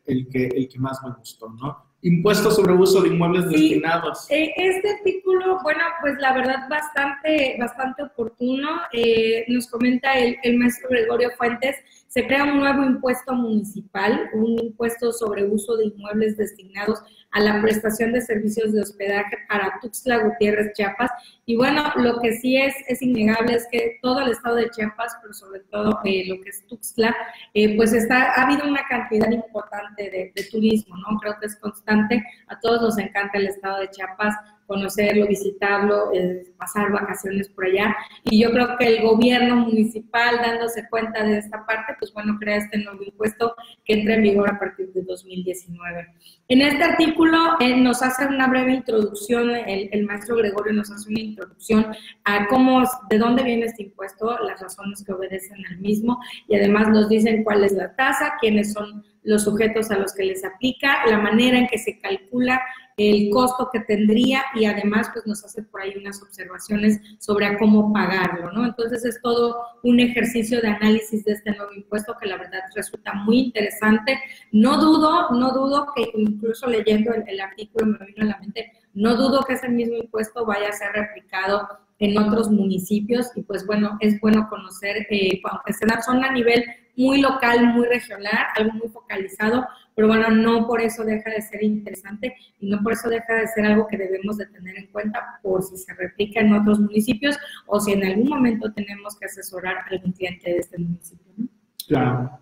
[0.05, 1.91] el que, el que más me gustó, ¿no?
[2.01, 4.27] Impuesto sobre uso de inmuebles sí, destinados.
[4.29, 8.69] Eh, este artículo, bueno, pues la verdad bastante, bastante oportuno.
[8.91, 11.77] Eh, nos comenta el, el maestro Gregorio Fuentes,
[12.13, 17.01] se crea un nuevo impuesto municipal, un impuesto sobre uso de inmuebles destinados
[17.31, 21.09] a la prestación de servicios de hospedaje para Tuxtla Gutiérrez, Chiapas.
[21.47, 25.17] Y bueno, lo que sí es, es innegable es que todo el estado de Chiapas,
[25.23, 27.15] pero sobre todo eh, lo que es Tuxtla,
[27.55, 31.17] eh, pues está, ha habido una cantidad importante de, de turismo, ¿no?
[31.17, 32.23] Creo que es constante.
[32.45, 34.35] A todos nos encanta el estado de Chiapas
[34.73, 37.95] conocerlo, visitarlo, eh, pasar vacaciones por allá.
[38.23, 42.57] Y yo creo que el gobierno municipal, dándose cuenta de esta parte, pues bueno, crea
[42.57, 43.55] este nuevo impuesto
[43.85, 46.07] que entra en vigor a partir de 2019.
[46.47, 51.09] En este artículo eh, nos hace una breve introducción, el, el, maestro Gregorio nos hace
[51.09, 51.85] una introducción
[52.23, 56.89] a cómo, de dónde viene este impuesto, las razones que obedecen al mismo y además
[56.89, 61.05] nos dicen cuál es la tasa, quiénes son los sujetos a los que les aplica,
[61.07, 62.61] la manera en que se calcula
[62.97, 67.91] el costo que tendría y además pues nos hace por ahí unas observaciones sobre cómo
[67.91, 68.65] pagarlo, ¿no?
[68.65, 73.13] Entonces es todo un ejercicio de análisis de este nuevo impuesto que la verdad resulta
[73.13, 74.19] muy interesante.
[74.51, 79.15] No dudo, no dudo que incluso leyendo el, artículo me vino a la mente, no
[79.15, 81.67] dudo que ese mismo impuesto vaya a ser replicado
[81.99, 86.63] en otros municipios y pues bueno, es bueno conocer, eh, aunque son a nivel
[86.95, 89.65] muy local, muy regional, algo muy focalizado,
[89.95, 93.47] pero bueno, no por eso deja de ser interesante y no por eso deja de
[93.47, 97.37] ser algo que debemos de tener en cuenta por si se replica en otros municipios
[97.67, 101.33] o si en algún momento tenemos que asesorar a algún cliente de este municipio.
[101.87, 102.39] Claro.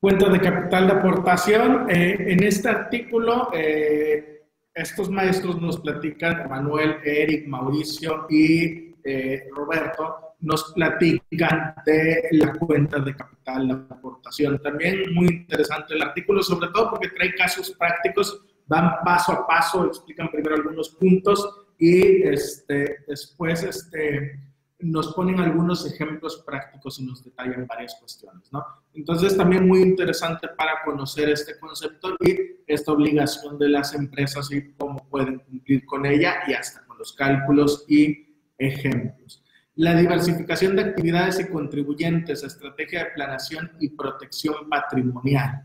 [0.00, 1.90] Cuenta de capital de aportación.
[1.90, 4.42] Eh, en este artículo, eh,
[4.74, 12.98] estos maestros nos platican, Manuel, Eric, Mauricio y eh, Roberto, nos platican de la cuenta
[12.98, 14.60] de capital, la aportación.
[14.62, 19.86] También muy interesante el artículo, sobre todo porque trae casos prácticos, van paso a paso,
[19.86, 24.38] explican primero algunos puntos y este, después este,
[24.80, 28.52] nos ponen algunos ejemplos prácticos y nos detallan varias cuestiones.
[28.52, 28.62] ¿no?
[28.92, 34.72] Entonces también muy interesante para conocer este concepto y esta obligación de las empresas y
[34.74, 38.26] cómo pueden cumplir con ella y hasta con los cálculos y
[38.58, 39.43] ejemplos
[39.76, 45.62] la diversificación de actividades y contribuyentes, estrategia de planación y protección patrimonial.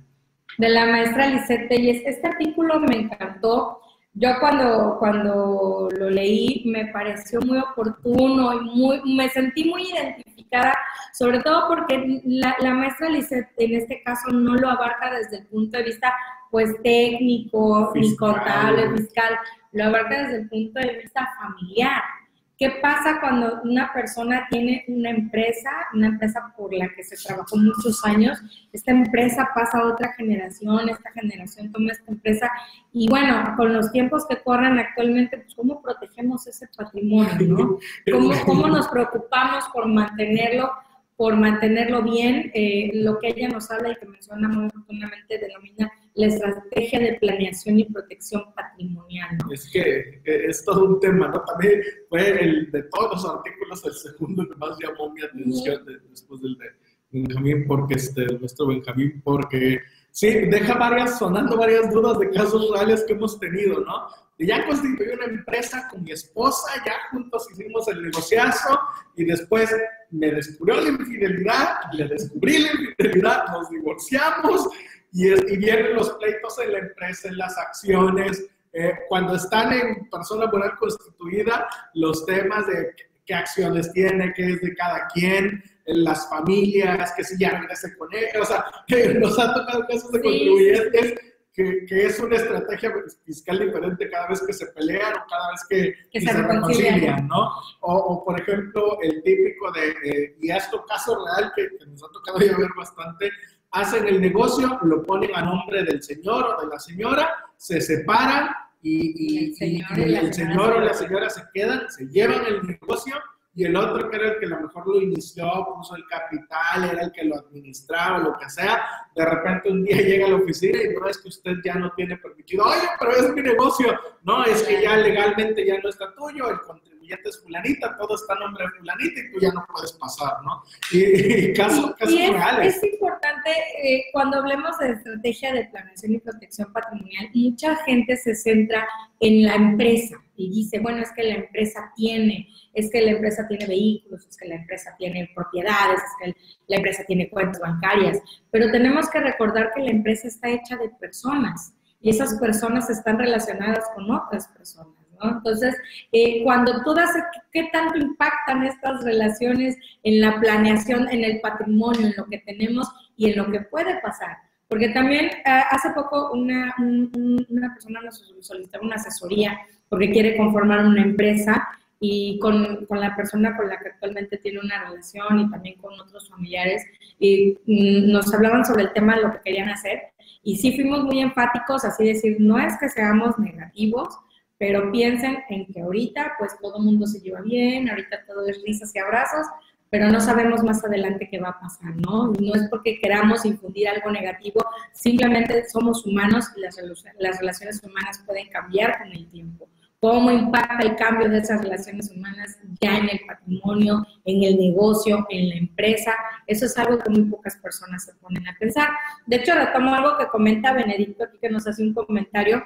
[0.58, 3.82] De la maestra Lisette y Este artículo me encantó.
[4.14, 10.74] Yo cuando, cuando lo leí me pareció muy oportuno y muy, me sentí muy identificada,
[11.14, 15.48] sobre todo porque la, la maestra Lisette en este caso no lo abarca desde el
[15.48, 16.12] punto de vista
[16.50, 19.38] pues técnico, ni contable, fiscal,
[19.72, 22.02] lo abarca desde el punto de vista familiar.
[22.60, 27.56] ¿Qué pasa cuando una persona tiene una empresa, una empresa por la que se trabajó
[27.56, 28.38] muchos años?
[28.74, 32.52] Esta empresa pasa a otra generación, esta generación toma esta empresa
[32.92, 37.80] y bueno, con los tiempos que corren actualmente, pues ¿cómo protegemos ese patrimonio?
[38.12, 40.70] ¿Cómo, ¿Cómo nos preocupamos por mantenerlo?
[41.20, 45.92] Por mantenerlo bien, eh, lo que ella nos habla y que menciona muy oportunamente denomina
[46.14, 49.38] la estrategia de planeación y protección patrimonial.
[49.52, 51.44] Es que es todo un tema, ¿no?
[51.44, 56.40] También fue el de todos los artículos el segundo que más llamó mi atención después
[56.40, 56.68] del de
[57.12, 59.80] Benjamín, porque este, nuestro Benjamín, porque
[60.12, 64.08] sí, deja varias, sonando varias dudas de casos reales que hemos tenido, ¿no?
[64.42, 68.80] Y ya constituí una empresa con mi esposa, ya juntos hicimos el negociazo
[69.18, 69.70] y después
[70.12, 74.70] me descubrió la infidelidad, le descubrí la infidelidad, nos divorciamos
[75.12, 78.46] y, y vienen los pleitos en la empresa, en las acciones.
[78.72, 82.94] Eh, cuando están en persona moral constituida, los temas de
[83.26, 87.94] qué acciones tiene, qué es de cada quien, en las familias, que si ya regrese
[87.98, 88.66] con ella, o sea,
[89.20, 91.16] nos ha tocado casos de contribuyentes
[91.88, 92.94] que, es una estrategia
[93.26, 97.50] fiscal diferente cada vez que se pelean o cada vez que, se, reconcilian, ¿no?
[97.82, 102.58] O, por ejemplo, el típico de, y esto caso real que, nos ha tocado ya
[102.58, 103.32] ver bastante,
[103.72, 108.50] hacen el negocio, lo ponen a nombre del señor o de la señora, se separan
[108.82, 109.56] y, y
[110.16, 113.16] el señor o la señora se quedan, se llevan el negocio
[113.56, 116.90] y el otro que era el que a lo mejor lo inició, puso el capital,
[116.92, 118.86] era el que lo administraba, lo que sea,
[119.16, 121.92] de repente un día llega a la oficina y no es que usted ya no
[121.94, 126.14] tiene permitido, oye, pero es mi negocio, no, es que ya legalmente ya no está
[126.16, 129.66] tuyo, el contribuyente es fulanita, todo está a nombre de fulanita y tú ya no
[129.74, 130.64] puedes pasar, ¿no?
[130.92, 132.78] Y, casos, casos es, reales.
[132.78, 133.50] Es importante,
[133.84, 138.88] eh, cuando hablemos de estrategia de planeación y protección patrimonial, mucha gente se centra
[139.20, 143.48] en la empresa y dice, bueno, es que la empresa tiene es que la empresa
[143.48, 146.36] tiene vehículos, es que la empresa tiene propiedades, es que
[146.68, 148.20] la empresa tiene cuentas bancarias,
[148.52, 153.20] pero tenemos que recordar que la empresa está hecha de personas y esas personas están
[153.20, 154.94] relacionadas con otras personas.
[155.22, 155.76] Entonces,
[156.14, 157.12] eh, cuando tú das,
[157.52, 162.88] ¿qué tanto impactan estas relaciones en la planeación, en el patrimonio, en lo que tenemos
[163.18, 164.38] y en lo que puede pasar?
[164.70, 165.42] Porque también eh,
[165.72, 169.60] hace poco una, una persona nos solicitó una asesoría
[169.90, 171.68] porque quiere conformar una empresa
[172.00, 176.00] y con, con, la persona con la que actualmente tiene una relación y también con
[176.00, 176.86] otros familiares
[177.20, 180.04] y mm, nos hablaban sobre el tema de lo que querían hacer
[180.44, 184.18] y sí fuimos muy enfáticos, así decir, no es que seamos negativos,
[184.58, 188.62] pero piensen en que ahorita pues todo el mundo se lleva bien, ahorita todo es
[188.64, 189.48] risas y abrazos,
[189.90, 192.32] pero no sabemos más adelante qué va a pasar, ¿no?
[192.40, 194.64] No es porque queramos infundir algo negativo,
[194.94, 196.78] simplemente somos humanos y las,
[197.20, 199.68] las relaciones humanas pueden cambiar con el tiempo.
[200.02, 205.28] ¿Cómo impacta el cambio de esas relaciones humanas ya en el patrimonio, en el negocio,
[205.30, 206.14] en la empresa?
[206.48, 208.92] Eso es algo que muy pocas personas se ponen a pensar.
[209.26, 212.64] De hecho, retomo algo que comenta Benedicto aquí, que nos hace un comentario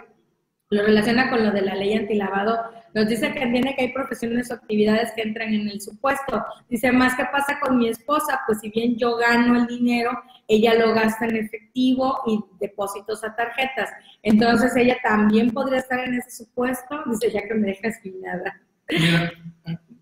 [0.70, 2.58] lo relaciona con lo de la ley antilavado,
[2.94, 6.44] nos dice que entiende que hay profesiones o actividades que entran en el supuesto.
[6.70, 10.12] Dice, más que pasa con mi esposa, pues si bien yo gano el dinero,
[10.48, 13.90] ella lo gasta en efectivo y depósitos a tarjetas.
[14.22, 18.62] Entonces ella también podría estar en ese supuesto, dice, ya que me deja sin nada.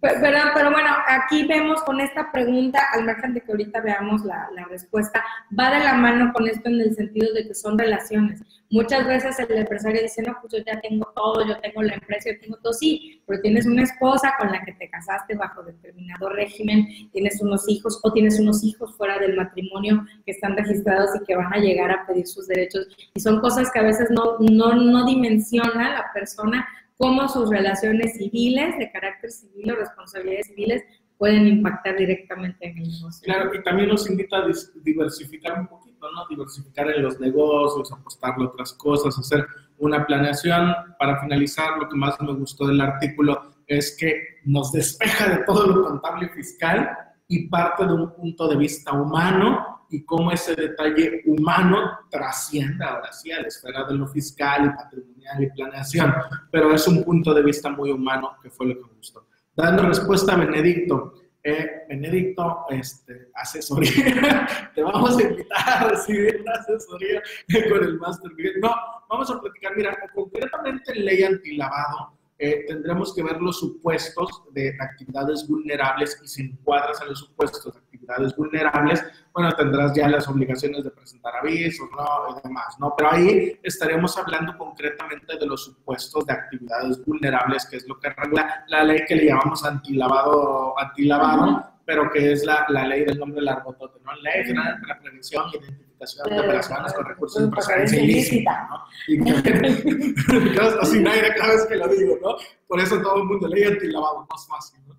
[0.02, 0.20] Pero,
[0.56, 4.66] pero, bueno, aquí vemos con esta pregunta, al margen de que ahorita veamos la, la,
[4.66, 5.24] respuesta,
[5.58, 8.42] va de la mano con esto en el sentido de que son relaciones.
[8.72, 12.32] Muchas veces el empresario dice, no, pues yo ya tengo todo, yo tengo la empresa,
[12.32, 16.30] yo tengo todo, sí, pero tienes una esposa con la que te casaste bajo determinado
[16.30, 21.26] régimen, tienes unos hijos o tienes unos hijos fuera del matrimonio que están registrados y
[21.26, 22.88] que van a llegar a pedir sus derechos.
[23.14, 26.66] Y son cosas que a veces no, no, no dimensiona la persona
[27.02, 30.84] cómo sus relaciones civiles, de carácter civil o responsabilidades civiles,
[31.18, 33.24] pueden impactar directamente en el negocio.
[33.24, 34.48] Claro, y también nos invita a
[34.84, 36.28] diversificar un poquito, ¿no?
[36.30, 39.46] Diversificar en los negocios, apostarle otras cosas, hacer
[39.80, 40.74] una planeación.
[41.00, 45.68] Para finalizar, lo que más me gustó del artículo es que nos despeja de todo
[45.68, 46.90] lo contable y fiscal
[47.28, 53.12] y parte de un punto de vista humano y cómo ese detalle humano trasciende ahora
[53.12, 56.14] sí a la esfera de lo fiscal y patrimonial y planeación,
[56.50, 59.28] pero es un punto de vista muy humano que fue lo que me gustó.
[59.54, 61.14] Dando respuesta a Benedicto,
[61.44, 67.22] eh, Benedicto, este, asesoría, te vamos a invitar a recibir una asesoría
[67.70, 68.32] con el Master
[68.62, 68.74] No,
[69.10, 74.76] vamos a platicar, mira, concretamente en ley antilavado, eh, tendremos que ver los supuestos de
[74.80, 80.28] actividades vulnerables y si encuadras en los supuestos de actividades vulnerables, bueno, tendrás ya las
[80.28, 82.36] obligaciones de presentar avisos, ¿no?
[82.36, 82.96] Y demás, ¿no?
[82.98, 88.10] Pero ahí estaremos hablando concretamente de los supuestos de actividades vulnerables, que es lo que
[88.10, 93.18] regula la ley que le llamamos antilavado, antilavado, pero que es la, la ley del
[93.18, 94.14] nombre largotote, ¿no?
[94.22, 98.84] Ley General para la Prevención y Identificación de Operaciones con Recursos de Procedencia Ilícita, ¿no?
[99.08, 102.36] Y que así aire cada vez que lo digo, ¿no?
[102.68, 104.96] Por eso todo el mundo ley antilavado, más fácil, ¿no?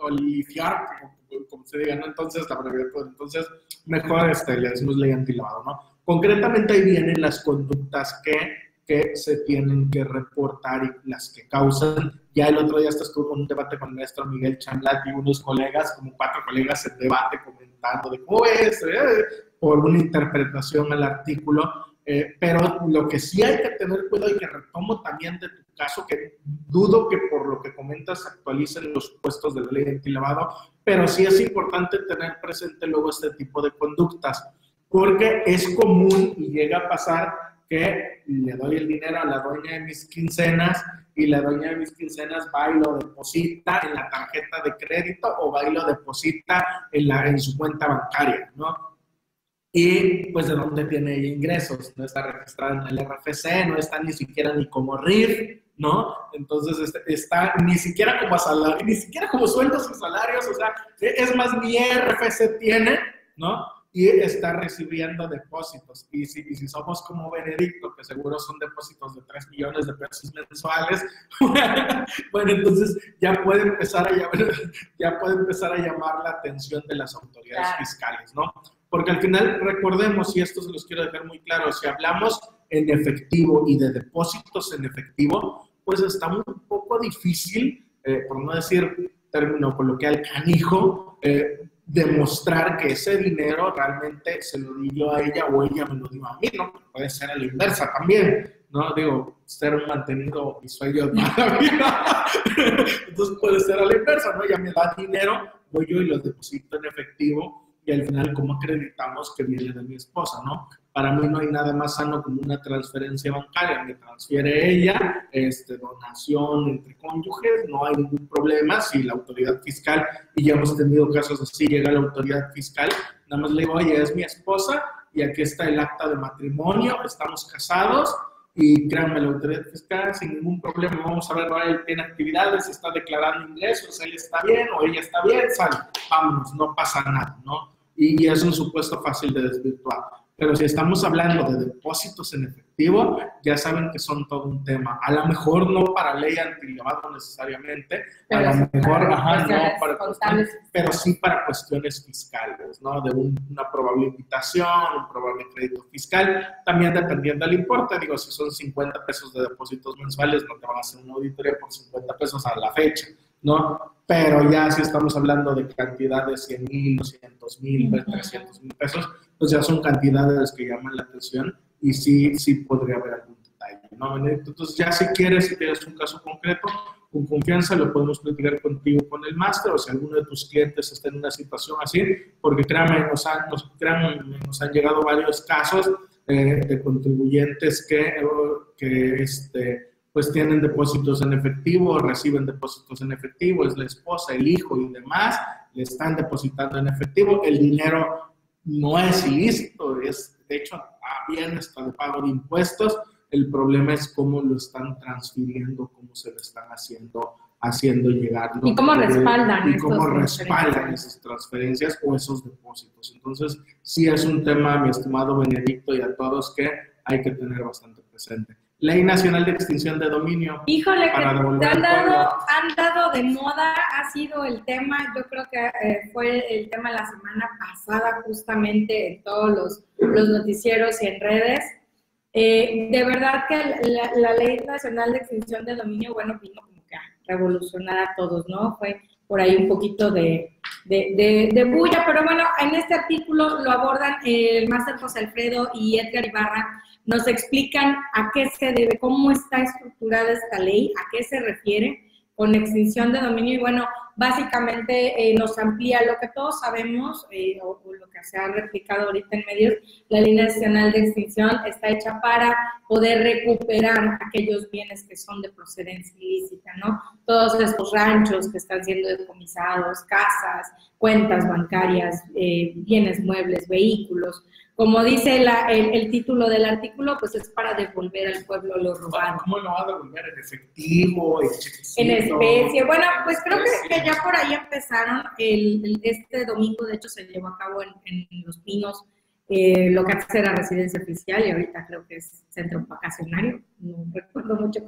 [0.00, 2.06] O lifiar, como, como, se diga, ¿no?
[2.06, 3.46] Entonces, la pues, entonces,
[3.86, 5.80] mejor este, le decimos ley antilavado, ¿no?
[6.04, 12.20] Concretamente ahí vienen las conductas que que se tienen que reportar y las que causan.
[12.34, 15.40] Ya el otro día estuvo en un debate con el maestro Miguel Chamblat y unos
[15.42, 19.24] colegas, como cuatro colegas en debate comentando de cómo es, eh,
[19.60, 21.70] por una interpretación al artículo.
[22.04, 25.62] Eh, pero lo que sí hay que tener cuidado y que retomo también de tu
[25.76, 30.48] caso, que dudo que por lo que comentas actualicen los puestos de ley antilavado,
[30.82, 34.48] pero sí es importante tener presente luego este tipo de conductas,
[34.88, 39.72] porque es común y llega a pasar que le doy el dinero a la dueña
[39.72, 44.10] de mis quincenas y la dueña de mis quincenas va y lo deposita en la
[44.10, 48.76] tarjeta de crédito o va y lo deposita en, la, en su cuenta bancaria, ¿no?
[49.72, 54.12] Y pues de dónde tiene ingresos, no está registrada en el RFC, no está ni
[54.12, 56.14] siquiera ni como RIF, ¿no?
[56.34, 60.74] Entonces este, está ni siquiera como salario, ni siquiera como sueldos y salarios, o sea,
[61.00, 62.98] es más, ni RFC tiene,
[63.36, 63.64] ¿no?
[63.92, 66.08] Y está recibiendo depósitos.
[66.10, 69.94] Y si, y si, somos como Benedicto, que seguro son depósitos de 3 millones de
[69.94, 71.04] pesos mensuales,
[72.32, 74.52] bueno, entonces ya puede empezar a llamar,
[74.98, 78.52] ya puede empezar a llamar la atención de las autoridades fiscales, ¿no?
[78.88, 82.40] Porque al final, recordemos, y esto se los quiero dejar muy claro, si hablamos
[82.70, 88.54] en efectivo y de depósitos en efectivo, pues está un poco difícil, eh, por no
[88.54, 95.20] decir término coloquial, canijo, eh, demostrar que ese dinero realmente se lo di yo a
[95.20, 96.72] ella o ella me lo dio a mí, ¿no?
[96.92, 98.92] Puede ser a la inversa también, ¿no?
[98.94, 101.10] Digo, ser mantenido y soy yo
[103.08, 104.44] Entonces puede ser a la inversa, ¿no?
[104.44, 108.54] Ella me da dinero, voy yo y lo deposito en efectivo y al final, ¿cómo
[108.54, 110.68] acreditamos que viene de mi esposa, no?
[110.92, 113.82] Para mí no hay nada más sano como una transferencia bancaria.
[113.84, 118.80] Me transfiere ella, este, donación entre cónyuges, no hay ningún problema.
[118.80, 122.90] Si la autoridad fiscal, y ya hemos tenido casos así, llega la autoridad fiscal,
[123.28, 124.84] nada más le digo, oye, es mi esposa
[125.14, 128.14] y aquí está el acta de matrimonio, estamos casados
[128.54, 132.90] y créanme, la autoridad fiscal sin ningún problema, vamos a ver, él tiene actividades, está
[132.90, 135.76] declarando ingresos, él está bien o ella está bien, sale,
[136.10, 137.72] vámonos, no pasa nada, ¿no?
[137.96, 140.21] Y, y es un supuesto fácil de desvirtuar.
[140.42, 144.98] Pero si estamos hablando de depósitos en efectivo, ya saben que son todo un tema.
[145.00, 150.50] A lo mejor no para ley antilavado necesariamente, a lo mejor, ajá, no para cuestiones,
[150.72, 153.00] pero sí para cuestiones fiscales, ¿no?
[153.02, 154.66] De una probable invitación,
[154.98, 158.00] un probable crédito fiscal, también dependiendo del importe.
[158.00, 161.52] Digo, si son 50 pesos de depósitos mensuales, no te van a hacer una auditoría
[161.60, 163.06] por 50 pesos a la fecha.
[163.42, 163.91] ¿no?
[164.06, 169.08] Pero ya si estamos hablando de cantidades de 100 mil, 200 mil, 300 mil pesos,
[169.38, 173.88] pues ya son cantidades que llaman la atención y sí, sí podría haber algún detalle,
[173.96, 174.28] ¿no?
[174.28, 176.68] Entonces ya si quieres, si tienes un caso concreto,
[177.12, 180.90] con confianza lo podemos platicar contigo con el máster o si alguno de tus clientes
[180.92, 182.02] está en una situación así,
[182.40, 183.70] porque créanme, nos han, nos,
[184.46, 185.90] nos han llegado varios casos
[186.26, 188.14] eh, de contribuyentes que,
[188.76, 194.46] que este, pues tienen depósitos en efectivo, reciben depósitos en efectivo, es la esposa, el
[194.46, 195.38] hijo y demás,
[195.72, 198.34] le están depositando en efectivo, el dinero
[198.64, 200.82] no es ilícito, es de hecho
[201.28, 202.98] bien está de pago de impuestos,
[203.30, 208.50] el problema es cómo lo están transfiriendo, cómo se lo están haciendo, haciendo llegar.
[208.62, 209.70] Y cómo respaldan.
[209.70, 213.12] Y cómo respaldan esas transferencias o esos depósitos.
[213.14, 216.70] Entonces, sí es un tema, mi estimado Benedicto, y a todos que
[217.06, 218.54] hay que tener bastante presente.
[218.82, 220.60] Ley Nacional de Extinción de Dominio.
[220.66, 225.66] Híjole, que han dado, han dado de moda, ha sido el tema, yo creo que
[225.66, 231.20] eh, fue el tema la semana pasada justamente en todos los, los noticieros y en
[231.20, 231.60] redes.
[232.32, 233.56] Eh, de verdad que
[234.16, 238.48] la, Ley Nacional de Extinción de Dominio, bueno, vino como que a revolucionar a todos,
[238.48, 238.74] ¿no?
[238.80, 243.70] Fue por ahí un poquito de, de, de, bulla, pero bueno, en este artículo lo
[243.70, 246.82] abordan el máster José Alfredo y Edgar Ibarra.
[247.04, 252.10] Nos explican a qué se debe, cómo está estructurada esta ley, a qué se refiere
[252.34, 253.54] con extinción de dominio.
[253.54, 253.86] Y bueno,
[254.16, 259.06] básicamente eh, nos amplía lo que todos sabemos eh, o, lo que se ha replicado
[259.06, 259.74] ahorita en medios,
[260.08, 262.56] la ley nacional de extinción está hecha para
[262.88, 267.00] poder recuperar aquellos bienes que son de procedencia ilícita, ¿no?
[267.26, 274.44] Todos estos ranchos que están siendo decomisados, casas, cuentas bancarias, eh, bienes muebles, vehículos,
[274.82, 279.38] como dice el, título del artículo, pues es para devolver al pueblo lo robado.
[279.44, 281.40] ¿Cómo lo va a devolver en efectivo,
[281.98, 282.82] en especie?
[282.84, 285.22] Bueno, pues creo que, ya por ahí empezaron.
[285.38, 289.04] El, este domingo, de hecho, se llevó a cabo en, Los Pinos
[289.48, 293.62] eh, lo que antes era residencia oficial y ahorita creo que es centro vacacionario.
[293.78, 294.80] No recuerdo mucho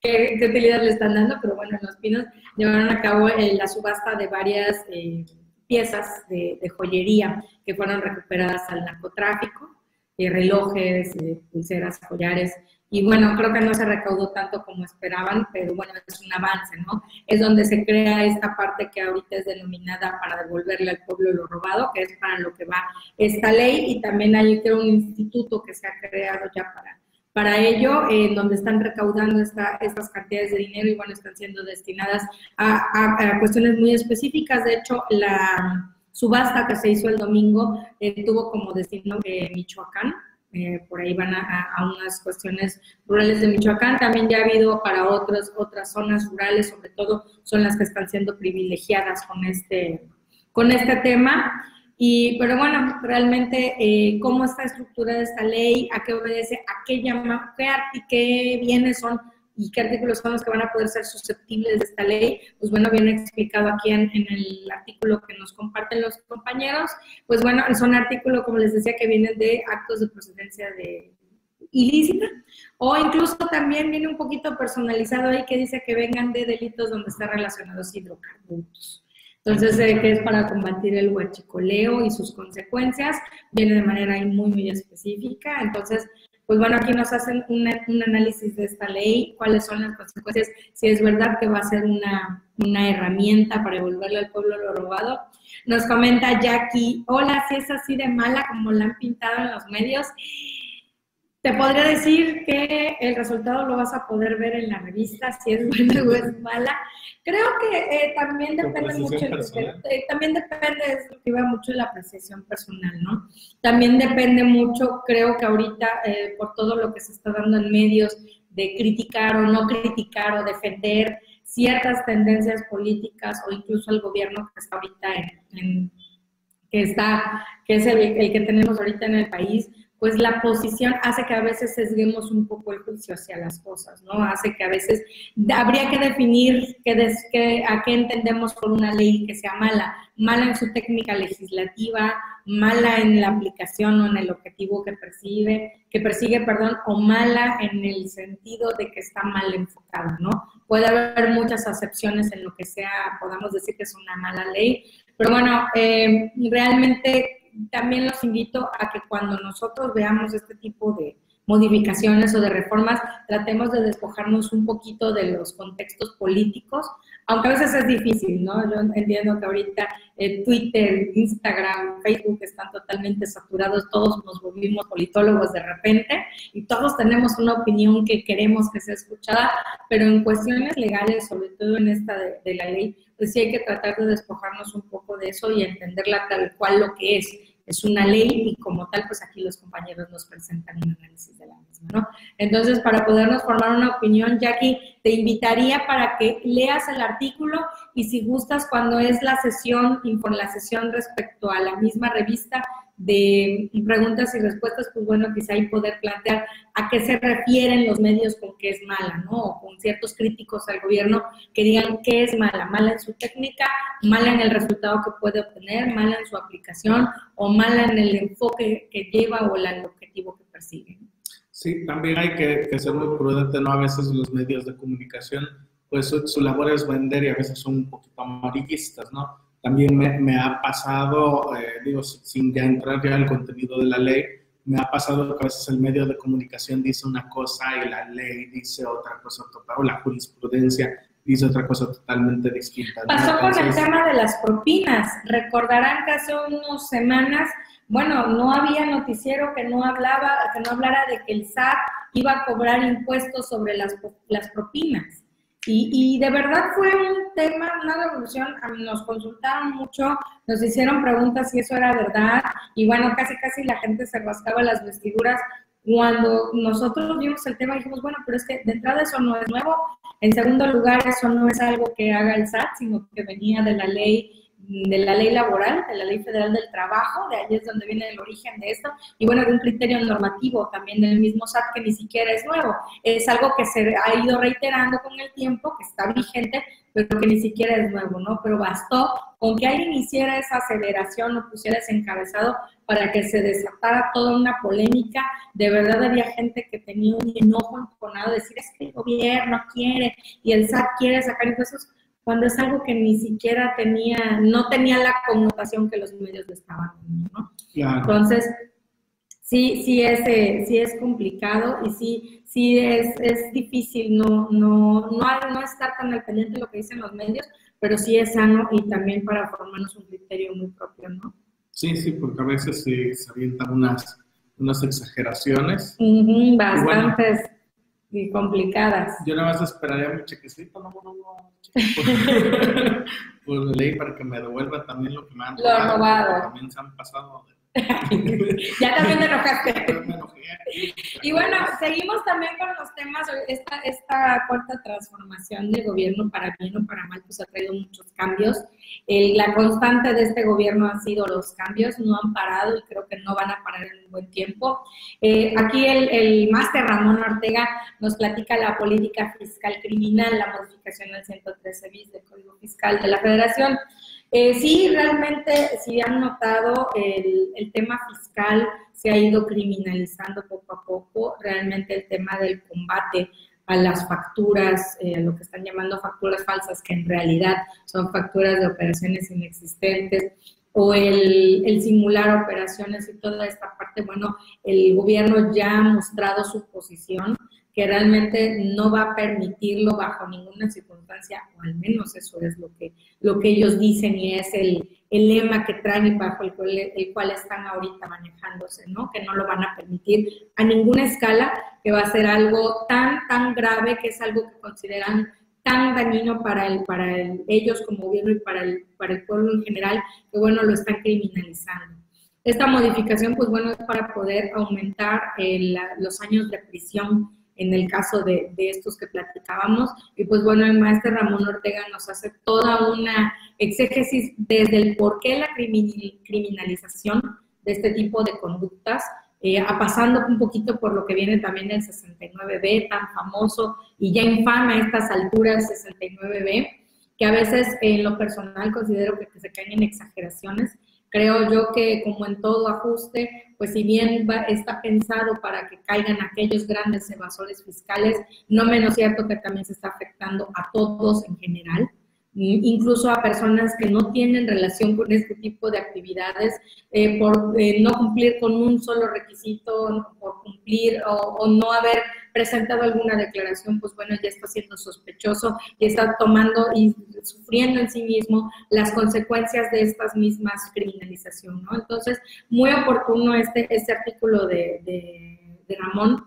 [0.00, 2.24] qué, utilidad le están dando, pero bueno, en Los Pinos
[2.56, 4.84] llevaron a cabo eh, la subasta de varias...
[4.92, 5.24] Eh,
[5.70, 9.76] piezas de, joyería que fueron recuperadas al narcotráfico,
[10.18, 12.56] eh, relojes, eh, pulseras, collares.
[12.90, 16.76] Y bueno, creo que no se recaudó tanto como esperaban, pero bueno, es un avance,
[16.84, 17.00] ¿no?
[17.24, 21.46] Es donde se crea esta parte que ahorita es denominada para devolverle al pueblo lo
[21.46, 22.82] robado, que es para lo que va
[23.16, 26.99] esta ley, y también hay un instituto que se ha creado ya para
[27.32, 32.24] para ello, en donde están recaudando estas cantidades de dinero y bueno, están siendo destinadas
[32.56, 34.64] a, cuestiones muy específicas.
[34.64, 40.14] De hecho, la subasta que se hizo el domingo eh, tuvo como destino eh, Michoacán.
[40.52, 43.98] Eh, por ahí van a, unas cuestiones rurales de Michoacán.
[43.98, 48.08] También ya ha habido para otras, otras zonas rurales, sobre todo son las que están
[48.08, 50.08] siendo privilegiadas con este,
[50.50, 51.64] con este tema.
[52.02, 57.02] Y, pero bueno, realmente eh, cómo está estructurada esta ley, a qué obedece, a qué
[57.02, 57.66] llama, qué,
[58.08, 59.20] qué bienes son
[59.54, 62.70] y qué artículos son los que van a poder ser susceptibles de esta ley, pues
[62.70, 66.90] bueno, viene explicado aquí en, el artículo que nos comparten los compañeros.
[67.26, 71.12] Pues bueno, son artículos, como les decía, que vienen de actos de procedencia de
[71.70, 72.26] ilícita,
[72.78, 77.10] o incluso también viene un poquito personalizado ahí que dice que vengan de delitos donde
[77.10, 79.04] están relacionados hidrocarburos.
[79.44, 83.16] Entonces, eh, que es para combatir el huachicoleo y sus consecuencias,
[83.52, 85.62] viene de manera muy, muy específica.
[85.62, 86.06] Entonces,
[86.50, 87.68] pues bueno, aquí nos hacen un
[88.02, 91.84] análisis de esta ley, cuáles son las consecuencias, si es verdad que va a ser
[91.84, 95.20] una, una herramienta para devolverle al pueblo lo robado.
[95.66, 99.64] Nos comenta Jackie, hola, si es así de mala como la han pintado en los
[99.66, 100.08] medios,
[101.42, 105.52] te podría decir que el resultado lo vas a poder ver en la revista, si
[105.52, 106.78] es buena o es mala.
[107.24, 112.92] Creo que eh, también depende mucho, eh, también depende, es mucho de la apreciación personal,
[113.02, 113.26] ¿no?
[113.62, 117.72] También depende mucho, creo que ahorita, eh, por todo lo que se está dando en
[117.72, 118.18] medios,
[118.50, 124.60] de criticar o no criticar o defender ciertas tendencias políticas o incluso el gobierno que
[124.60, 125.08] está ahorita
[125.52, 125.90] en,
[126.70, 129.70] que está, que es el, el que tenemos ahorita en el país,
[130.00, 134.02] pues la posición hace que a veces sesguemos un poco el juicio hacia las cosas,
[134.02, 134.24] ¿no?
[134.24, 135.04] Hace que a veces
[135.54, 140.56] habría que definir qué a qué entendemos por una ley que sea mala, mala en
[140.56, 142.14] su técnica legislativa,
[142.46, 147.58] mala en la aplicación o en el objetivo que persigue, que persigue, perdón, o mala
[147.60, 150.30] en el sentido de que está mal enfocada, ¿no?
[150.66, 154.84] Puede haber muchas acepciones en lo que sea, podamos decir que es una mala ley,
[155.18, 157.39] pero bueno, eh, realmente
[157.70, 161.16] también los invito a que cuando nosotros veamos este tipo de
[161.50, 166.86] modificaciones o de reformas, tratemos de despojarnos un poquito de los contextos políticos,
[167.26, 168.54] aunque a veces es difícil, ¿no?
[168.70, 175.52] Yo entiendo que ahorita eh, Twitter, Instagram, Facebook están totalmente saturados, todos nos volvimos politólogos
[175.52, 179.50] de repente y todos tenemos una opinión que queremos que sea escuchada,
[179.88, 183.50] pero en cuestiones legales, sobre todo en esta de, de la ley, pues sí hay
[183.50, 187.49] que tratar de despojarnos un poco de eso y entenderla tal cual lo que es
[187.66, 191.46] es una ley y como tal, pues aquí los compañeros nos presentan un análisis de
[191.46, 192.08] la misma, ¿no?
[192.38, 197.60] Entonces, para podernos formar una opinión, Jackie, te invitaría para que leas el artículo
[197.94, 200.00] y si gustas, cuando es la sesión,
[200.30, 202.62] la sesión respecto a la misma revista,
[203.00, 206.44] de preguntas y respuestas, pues bueno, quizá ahí poder plantear
[206.74, 209.38] a qué se refieren los medios con que es mala, ¿no?
[209.38, 211.22] O con ciertos críticos al gobierno
[211.54, 213.66] que digan qué es mala, mala en su técnica,
[214.02, 218.16] mala en el resultado que puede obtener, mala en su aplicación o mala en el
[218.16, 220.98] enfoque que lleva o el objetivo que persigue.
[221.50, 223.72] Sí, también hay que, ser muy prudente, ¿no?
[223.72, 225.46] A veces los medios de comunicación,
[225.88, 229.49] pues su, su labor es vender y a veces son un poquito amarillistas, ¿no?
[229.62, 234.24] También me, ha pasado, eh, digo, sin ya entrar ya al contenido de la ley,
[234.64, 238.08] me ha pasado que a veces el medio de comunicación dice una cosa y la
[238.08, 240.90] ley dice otra cosa total, o la jurisprudencia
[241.24, 243.02] dice otra cosa totalmente distinta.
[243.06, 245.12] Pasó con el tema de las propinas.
[245.24, 247.50] Recordarán que hace unas semanas,
[247.88, 251.76] bueno, no había noticiero que no hablaba, que no hablara de que el SAT
[252.14, 253.94] iba a cobrar impuestos sobre las,
[254.28, 255.22] las propinas.
[255.66, 261.60] Y, de verdad fue un tema, una revolución, nos consultaron mucho, nos hicieron preguntas si
[261.60, 262.42] eso era verdad,
[262.74, 265.38] y bueno, casi casi la gente se rascaba las vestiduras.
[265.82, 269.48] Cuando nosotros vimos el tema dijimos, bueno, pero es que de entrada eso no es
[269.50, 269.76] nuevo,
[270.22, 273.74] en segundo lugar eso no es algo que haga el SAT, sino que venía de
[273.74, 274.39] la ley
[274.70, 278.08] de la ley laboral, de la ley federal del trabajo, de ahí es donde viene
[278.08, 281.80] el origen de esto, y bueno, de un criterio normativo también del mismo SAT que
[281.80, 285.84] ni siquiera es nuevo, es algo que se ha ido reiterando con el tiempo, que
[285.84, 288.40] está vigente, pero que ni siquiera es nuevo, ¿no?
[288.42, 292.56] Pero bastó con que alguien hiciera esa aceleración o pusiera ese encabezado
[292.86, 295.22] para que se desatara toda una polémica.
[295.54, 300.16] De verdad había gente que tenía un enojo enconado, decir es que el gobierno quiere
[300.42, 301.88] y el SAT quiere sacar impuestos
[302.24, 306.54] cuando es algo que ni siquiera tenía, no tenía la connotación que los medios le
[306.54, 307.52] estaban dando, ¿no?
[307.74, 308.48] Entonces,
[309.40, 315.08] sí, sí es, eh, sí es complicado y sí, sí es, es difícil no, no,
[315.10, 317.48] no, no estar tan al pendiente de lo que dicen los medios,
[317.80, 321.34] pero sí es sano y también para formarnos un criterio muy propio, ¿no?
[321.70, 324.18] Sí, sí, porque a veces se, se avientan unas,
[324.58, 325.96] unas exageraciones.
[326.58, 327.50] bastantes
[328.10, 329.18] y complicadas.
[329.24, 331.52] Yo nada más esperaría mi chequecito, no, no, no,
[333.46, 335.96] por ley para que me devuelva también lo que me han robado.
[335.96, 336.42] robado.
[336.42, 337.54] También se han pasado de
[338.80, 340.02] ya también te enojaste.
[341.22, 343.28] y bueno, seguimos también con los temas.
[343.46, 348.06] Esta, esta cuarta transformación de gobierno, para bien o para mal, pues ha traído muchos
[348.16, 348.58] cambios.
[349.06, 353.18] la constante de este gobierno han sido los cambios, no han parado y creo que
[353.18, 354.82] no van a parar en un buen tiempo.
[355.20, 357.68] Eh, aquí el, el máster Ramón Ortega
[358.00, 363.08] nos platica la política fiscal criminal, la modificación del 113 bis del Código Fiscal de
[363.08, 363.78] la Federación.
[364.32, 370.84] Eh, sí, realmente, si han notado, el, tema fiscal se ha ido criminalizando poco a
[370.84, 371.36] poco.
[371.40, 373.30] Realmente el tema del combate
[373.66, 377.56] a las facturas, eh, lo que están llamando facturas falsas, que en realidad
[377.86, 380.32] son facturas de operaciones inexistentes,
[380.72, 386.66] o el, simular operaciones y toda esta parte, bueno, el gobierno ya ha mostrado su
[386.66, 387.36] posición
[387.74, 392.70] que realmente no va a permitirlo bajo ninguna circunstancia, o al menos eso es lo
[392.76, 396.54] que, lo que ellos dicen y es el, el lema que traen y bajo el
[396.54, 399.10] cual, el cual están ahorita manejándose, ¿no?
[399.12, 401.52] Que no lo van a permitir a ninguna escala,
[401.82, 405.28] que va a ser algo tan, tan grave, que es algo que consideran
[405.62, 407.16] tan dañino para, el, para
[407.46, 410.02] ellos como gobierno y para el, para el pueblo en general,
[410.32, 412.00] que bueno, lo están criminalizando.
[412.42, 415.20] Esta modificación, pues bueno, es para poder aumentar
[415.98, 419.90] los años de prisión en el caso de, estos que platicábamos.
[420.16, 425.20] Y pues bueno, el maestro Ramón Ortega nos hace toda una exégesis desde el por
[425.20, 427.20] qué la criminalización
[427.62, 429.04] de este tipo de conductas,
[429.42, 434.22] eh, pasando un poquito por lo que viene también el 69B, tan famoso y ya
[434.22, 436.66] infame a estas alturas, 69B,
[437.18, 440.78] que a veces en lo personal considero que, se caen en exageraciones.
[441.10, 446.18] Creo yo que como en todo ajuste, pues si bien está pensado para que caigan
[446.22, 448.16] aquellos grandes evasores fiscales,
[448.48, 451.90] no menos cierto que también se está afectando a todos en general
[452.42, 456.58] incluso a personas que no tienen relación con este tipo de actividades,
[456.90, 462.82] eh, por eh, no cumplir con un solo requisito, por cumplir o, no haber presentado
[462.82, 468.04] alguna declaración, pues bueno, ya está siendo sospechoso y está tomando y sufriendo en sí
[468.04, 471.78] mismo las consecuencias de estas mismas criminalización, ¿no?
[471.78, 474.80] Entonces, muy oportuno este, este artículo de,
[475.68, 476.24] de Ramón,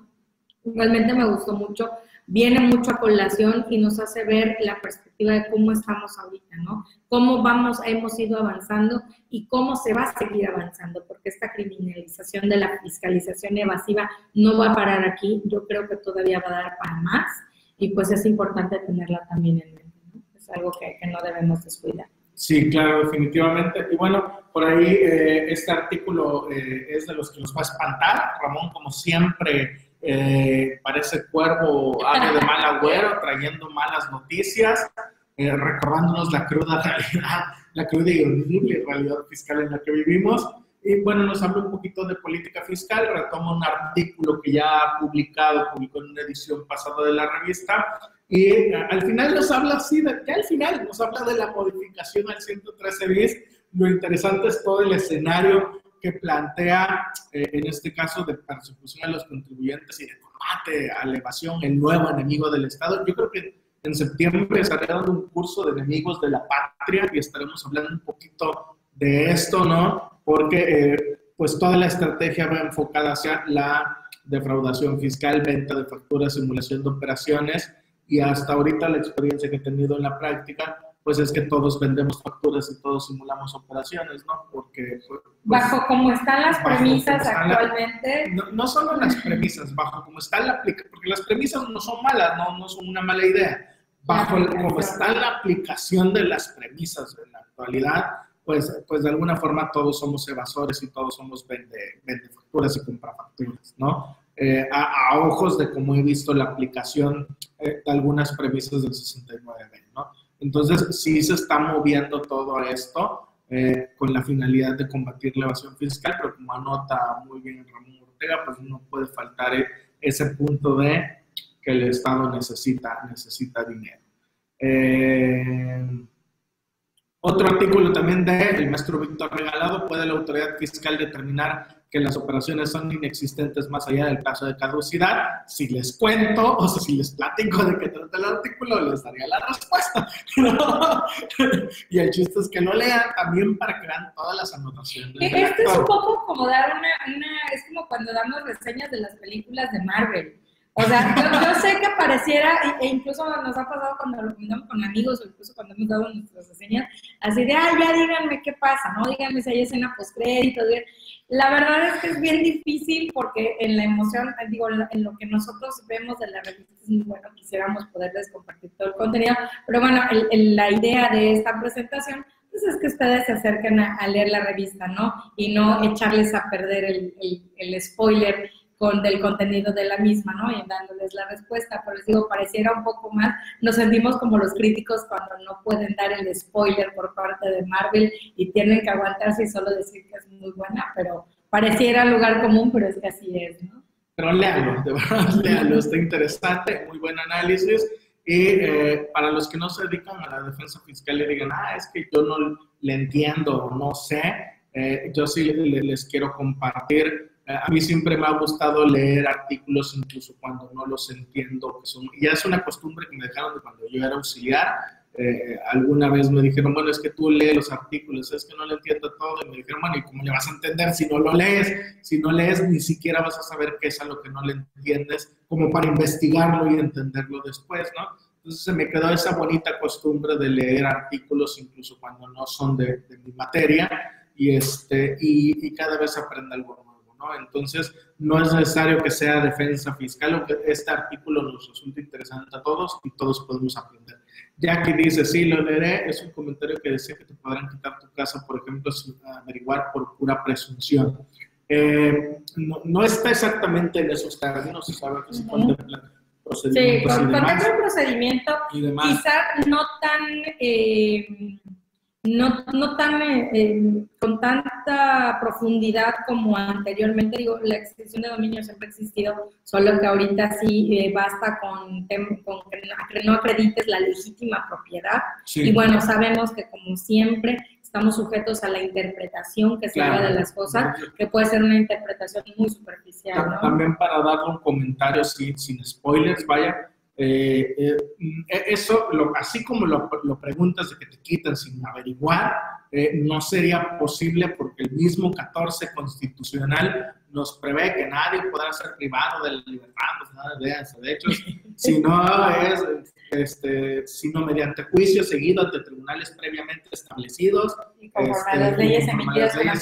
[0.66, 1.90] realmente me gustó mucho
[2.28, 6.86] viene mucho a colación y nos hace ver la perspectiva de cómo estamos ahorita, ¿no?
[7.10, 12.50] Cómo vamos, hemos ido avanzando y cómo se va a seguir avanzando, porque esta criminalización
[12.50, 16.62] de la fiscalización evasiva no va a parar aquí, yo creo que todavía va a
[16.64, 17.32] dar para más
[17.78, 20.22] y pues es importante tenerla también en mente, ¿no?
[20.36, 22.08] Es algo que, no debemos descuidar.
[22.36, 23.88] Sí, claro, definitivamente.
[23.92, 27.64] Y bueno, por ahí eh, este artículo eh, es de los que nos va a
[27.64, 28.32] espantar.
[28.42, 34.92] Ramón, como siempre, eh, parece cuervo ave de mal agüero, trayendo malas noticias,
[35.38, 40.46] eh, recordándonos la cruda realidad, la cruda y horrible realidad fiscal en la que vivimos.
[40.84, 45.00] Y bueno, nos habla un poquito de política fiscal, retoma un artículo que ya ha
[45.00, 47.98] publicado, publicó en una edición pasada de la revista,
[48.28, 52.30] y eh, al final nos habla así, de, al final nos habla de la modificación
[52.30, 53.38] al 113 bis.
[53.72, 59.14] Lo interesante es todo el escenario que plantea, eh, en este caso, de persecución a
[59.14, 63.06] los contribuyentes y de combate a la evasión, el nuevo enemigo del Estado.
[63.08, 67.20] Yo creo que en septiembre estaré dando un curso de enemigos de la patria y
[67.20, 70.20] estaremos hablando un poquito de esto, ¿no?
[70.26, 76.34] Porque eh, pues toda la estrategia va enfocada hacia la defraudación fiscal, venta de facturas,
[76.34, 77.74] simulación de operaciones
[78.08, 81.80] y hasta ahorita la experiencia que he tenido en la práctica pues es que todos
[81.80, 84.46] vendemos facturas y todos simulamos operaciones, ¿no?
[84.52, 85.00] Porque...
[85.08, 88.32] Pues, bajo como están las premisas actualmente...
[88.32, 92.02] no, no, solo las premisas, bajo como está la aplicación, porque las premisas no son
[92.04, 93.76] malas, no, no son una mala idea.
[94.06, 98.06] Bajo como está la aplicación de las premisas en la actualidad,
[98.46, 102.86] pues, pues de alguna forma todos somos evasores y todos somos vende, vende facturas y
[102.86, 104.18] compra facturas, ¿no?
[104.36, 107.28] Eh, a, ojos de cómo he visto la aplicación
[107.60, 110.08] eh, de algunas premisas del 69 ¿no?
[110.44, 115.78] Entonces, sí se está moviendo todo esto eh, con la finalidad de combatir la evasión
[115.78, 119.66] fiscal, pero como anota muy bien Ramón Ortega, pues no puede faltar e,
[120.02, 121.24] ese punto de
[121.62, 124.02] que el Estado necesita, necesita dinero.
[124.60, 126.06] Eh,
[127.22, 132.18] otro artículo también de el maestro Víctor Regalado, ¿puede la autoridad fiscal determinar que las
[132.18, 135.44] operaciones son inexistentes más allá del plazo de caducidad?
[135.46, 139.46] Si les cuento o si les platico de qué trata el artículo, les daría la
[139.48, 140.08] respuesta.
[141.92, 145.16] y el chiste es que lo lean también para que vean todas las anotaciones.
[145.22, 149.16] Esto es un poco como dar una, una, es como cuando damos reseñas de las
[149.18, 150.43] películas de Marvel
[150.76, 154.84] o sea, yo, sé que pareciera, e incluso nos ha pasado cuando lo comentamos con
[154.84, 156.90] amigos o incluso cuando hemos dado nuestras reseñas,
[157.22, 159.08] así de, ah, ya díganme qué pasa, ¿no?
[159.08, 160.62] Díganme si hay escena postcrédito.
[161.28, 165.28] La verdad es que es bien difícil porque en la emoción, digo, en lo que
[165.28, 169.36] nosotros vemos de la revista es muy bueno, quisiéramos poderles compartir todo el contenido,
[169.68, 170.02] pero bueno,
[170.32, 174.88] la idea de esta presentación pues es que ustedes se acerquen a, leer la revista,
[174.88, 175.14] ¿no?
[175.36, 178.52] Y no echarles a perder el, el, el spoiler
[178.84, 180.52] con, del contenido de la misma, ¿no?
[180.52, 184.54] Y dándoles la respuesta, pero les digo, pareciera un poco más, nos sentimos como los
[184.54, 189.44] críticos cuando no pueden dar el spoiler por parte de Marvel y tienen que aguantarse
[189.44, 193.32] y solo decir que es muy buena, pero pareciera lugar común, pero es que así
[193.42, 193.82] es, ¿no?
[194.16, 197.90] Pero léalo, de verdad, léalo, está interesante, muy buen análisis.
[198.26, 201.78] Y eh, para los que no se dedican a la defensa fiscal y digan, ah,
[201.78, 204.22] es que yo no le entiendo, no sé,
[204.74, 210.34] eh, yo sí les quiero compartir a mí siempre me ha gustado leer artículos incluso
[210.40, 211.80] cuando no los entiendo.
[211.80, 214.68] Que son, ya es una costumbre que me dejaron de cuando yo era auxiliar.
[215.16, 218.66] Eh, alguna vez me dijeron, bueno, es que tú lees los artículos, es que no
[218.66, 219.36] le entiendo todo.
[219.46, 221.98] Y me dijeron, bueno, ¿y cómo le vas a entender si no lo lees?
[222.02, 224.54] Si no lees, ni siquiera vas a saber qué es a lo que no le
[224.54, 228.08] entiendes, como para investigarlo y entenderlo después, ¿no?
[228.38, 232.98] Entonces se me quedó esa bonita costumbre de leer artículos incluso cuando no son de,
[232.98, 233.90] de mi materia
[234.36, 236.93] y, este, y, y cada vez aprendo algo nuevo.
[237.38, 242.62] Entonces, no es necesario que sea defensa fiscal, aunque este artículo nos resulta interesante a
[242.62, 244.18] todos y todos podemos aprender.
[244.58, 248.00] Ya que dice, sí, lo leeré, es un comentario que decía que te podrán quitar
[248.00, 251.20] tu casa, por ejemplo, sin averiguar por pura presunción.
[251.70, 255.44] Eh, no, está exactamente en esos términos, se sabe que se
[256.52, 261.58] Sí, con, contempla un procedimiento, quizás no tan eh,
[262.24, 267.38] no, no tan, eh, con tanta profundidad como anteriormente.
[267.38, 272.08] Digo, la extensión de dominio siempre ha existido, solo que ahorita sí eh, basta con,
[272.44, 275.22] con, que no acredites la legítima propiedad.
[275.54, 280.34] Y bueno, sabemos que como siempre estamos sujetos a la interpretación que se haga de
[280.34, 283.60] las cosas, que puede ser una interpretación muy superficial.
[283.62, 287.98] También para darle un comentario sin, sin spoilers, vaya, eh, eh,
[288.50, 292.54] eh, eso, lo, así como lo, lo, preguntas de que te quitan sin averiguar,
[293.16, 299.44] no sería posible porque el mismo 14 constitucional nos prevé que nadie podrá ser privado
[299.44, 301.02] de la libertad, pues nada de eso.
[301.02, 301.30] De hecho,
[301.76, 302.84] si no es,
[303.32, 307.76] este, sino mediante juicio seguido ante tribunales previamente establecidos.
[308.00, 309.08] Y conforme este, las leyes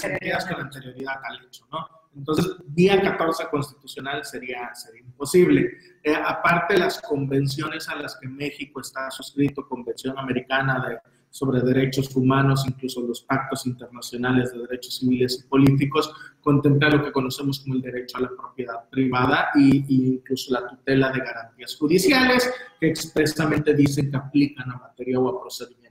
[0.05, 1.85] emitidas con anterioridad al hecho, ¿no?
[2.15, 5.69] Entonces, día 14 constitucional sería, sería imposible.
[6.03, 10.97] Eh, aparte, las convenciones a las que México está suscrito, Convención Americana de,
[11.29, 17.11] sobre Derechos Humanos, incluso los pactos internacionales de derechos civiles y políticos, contemplan lo que
[17.11, 22.51] conocemos como el derecho a la propiedad privada e incluso la tutela de garantías judiciales,
[22.79, 25.81] que expresamente dicen que aplican a materia o a procedimientos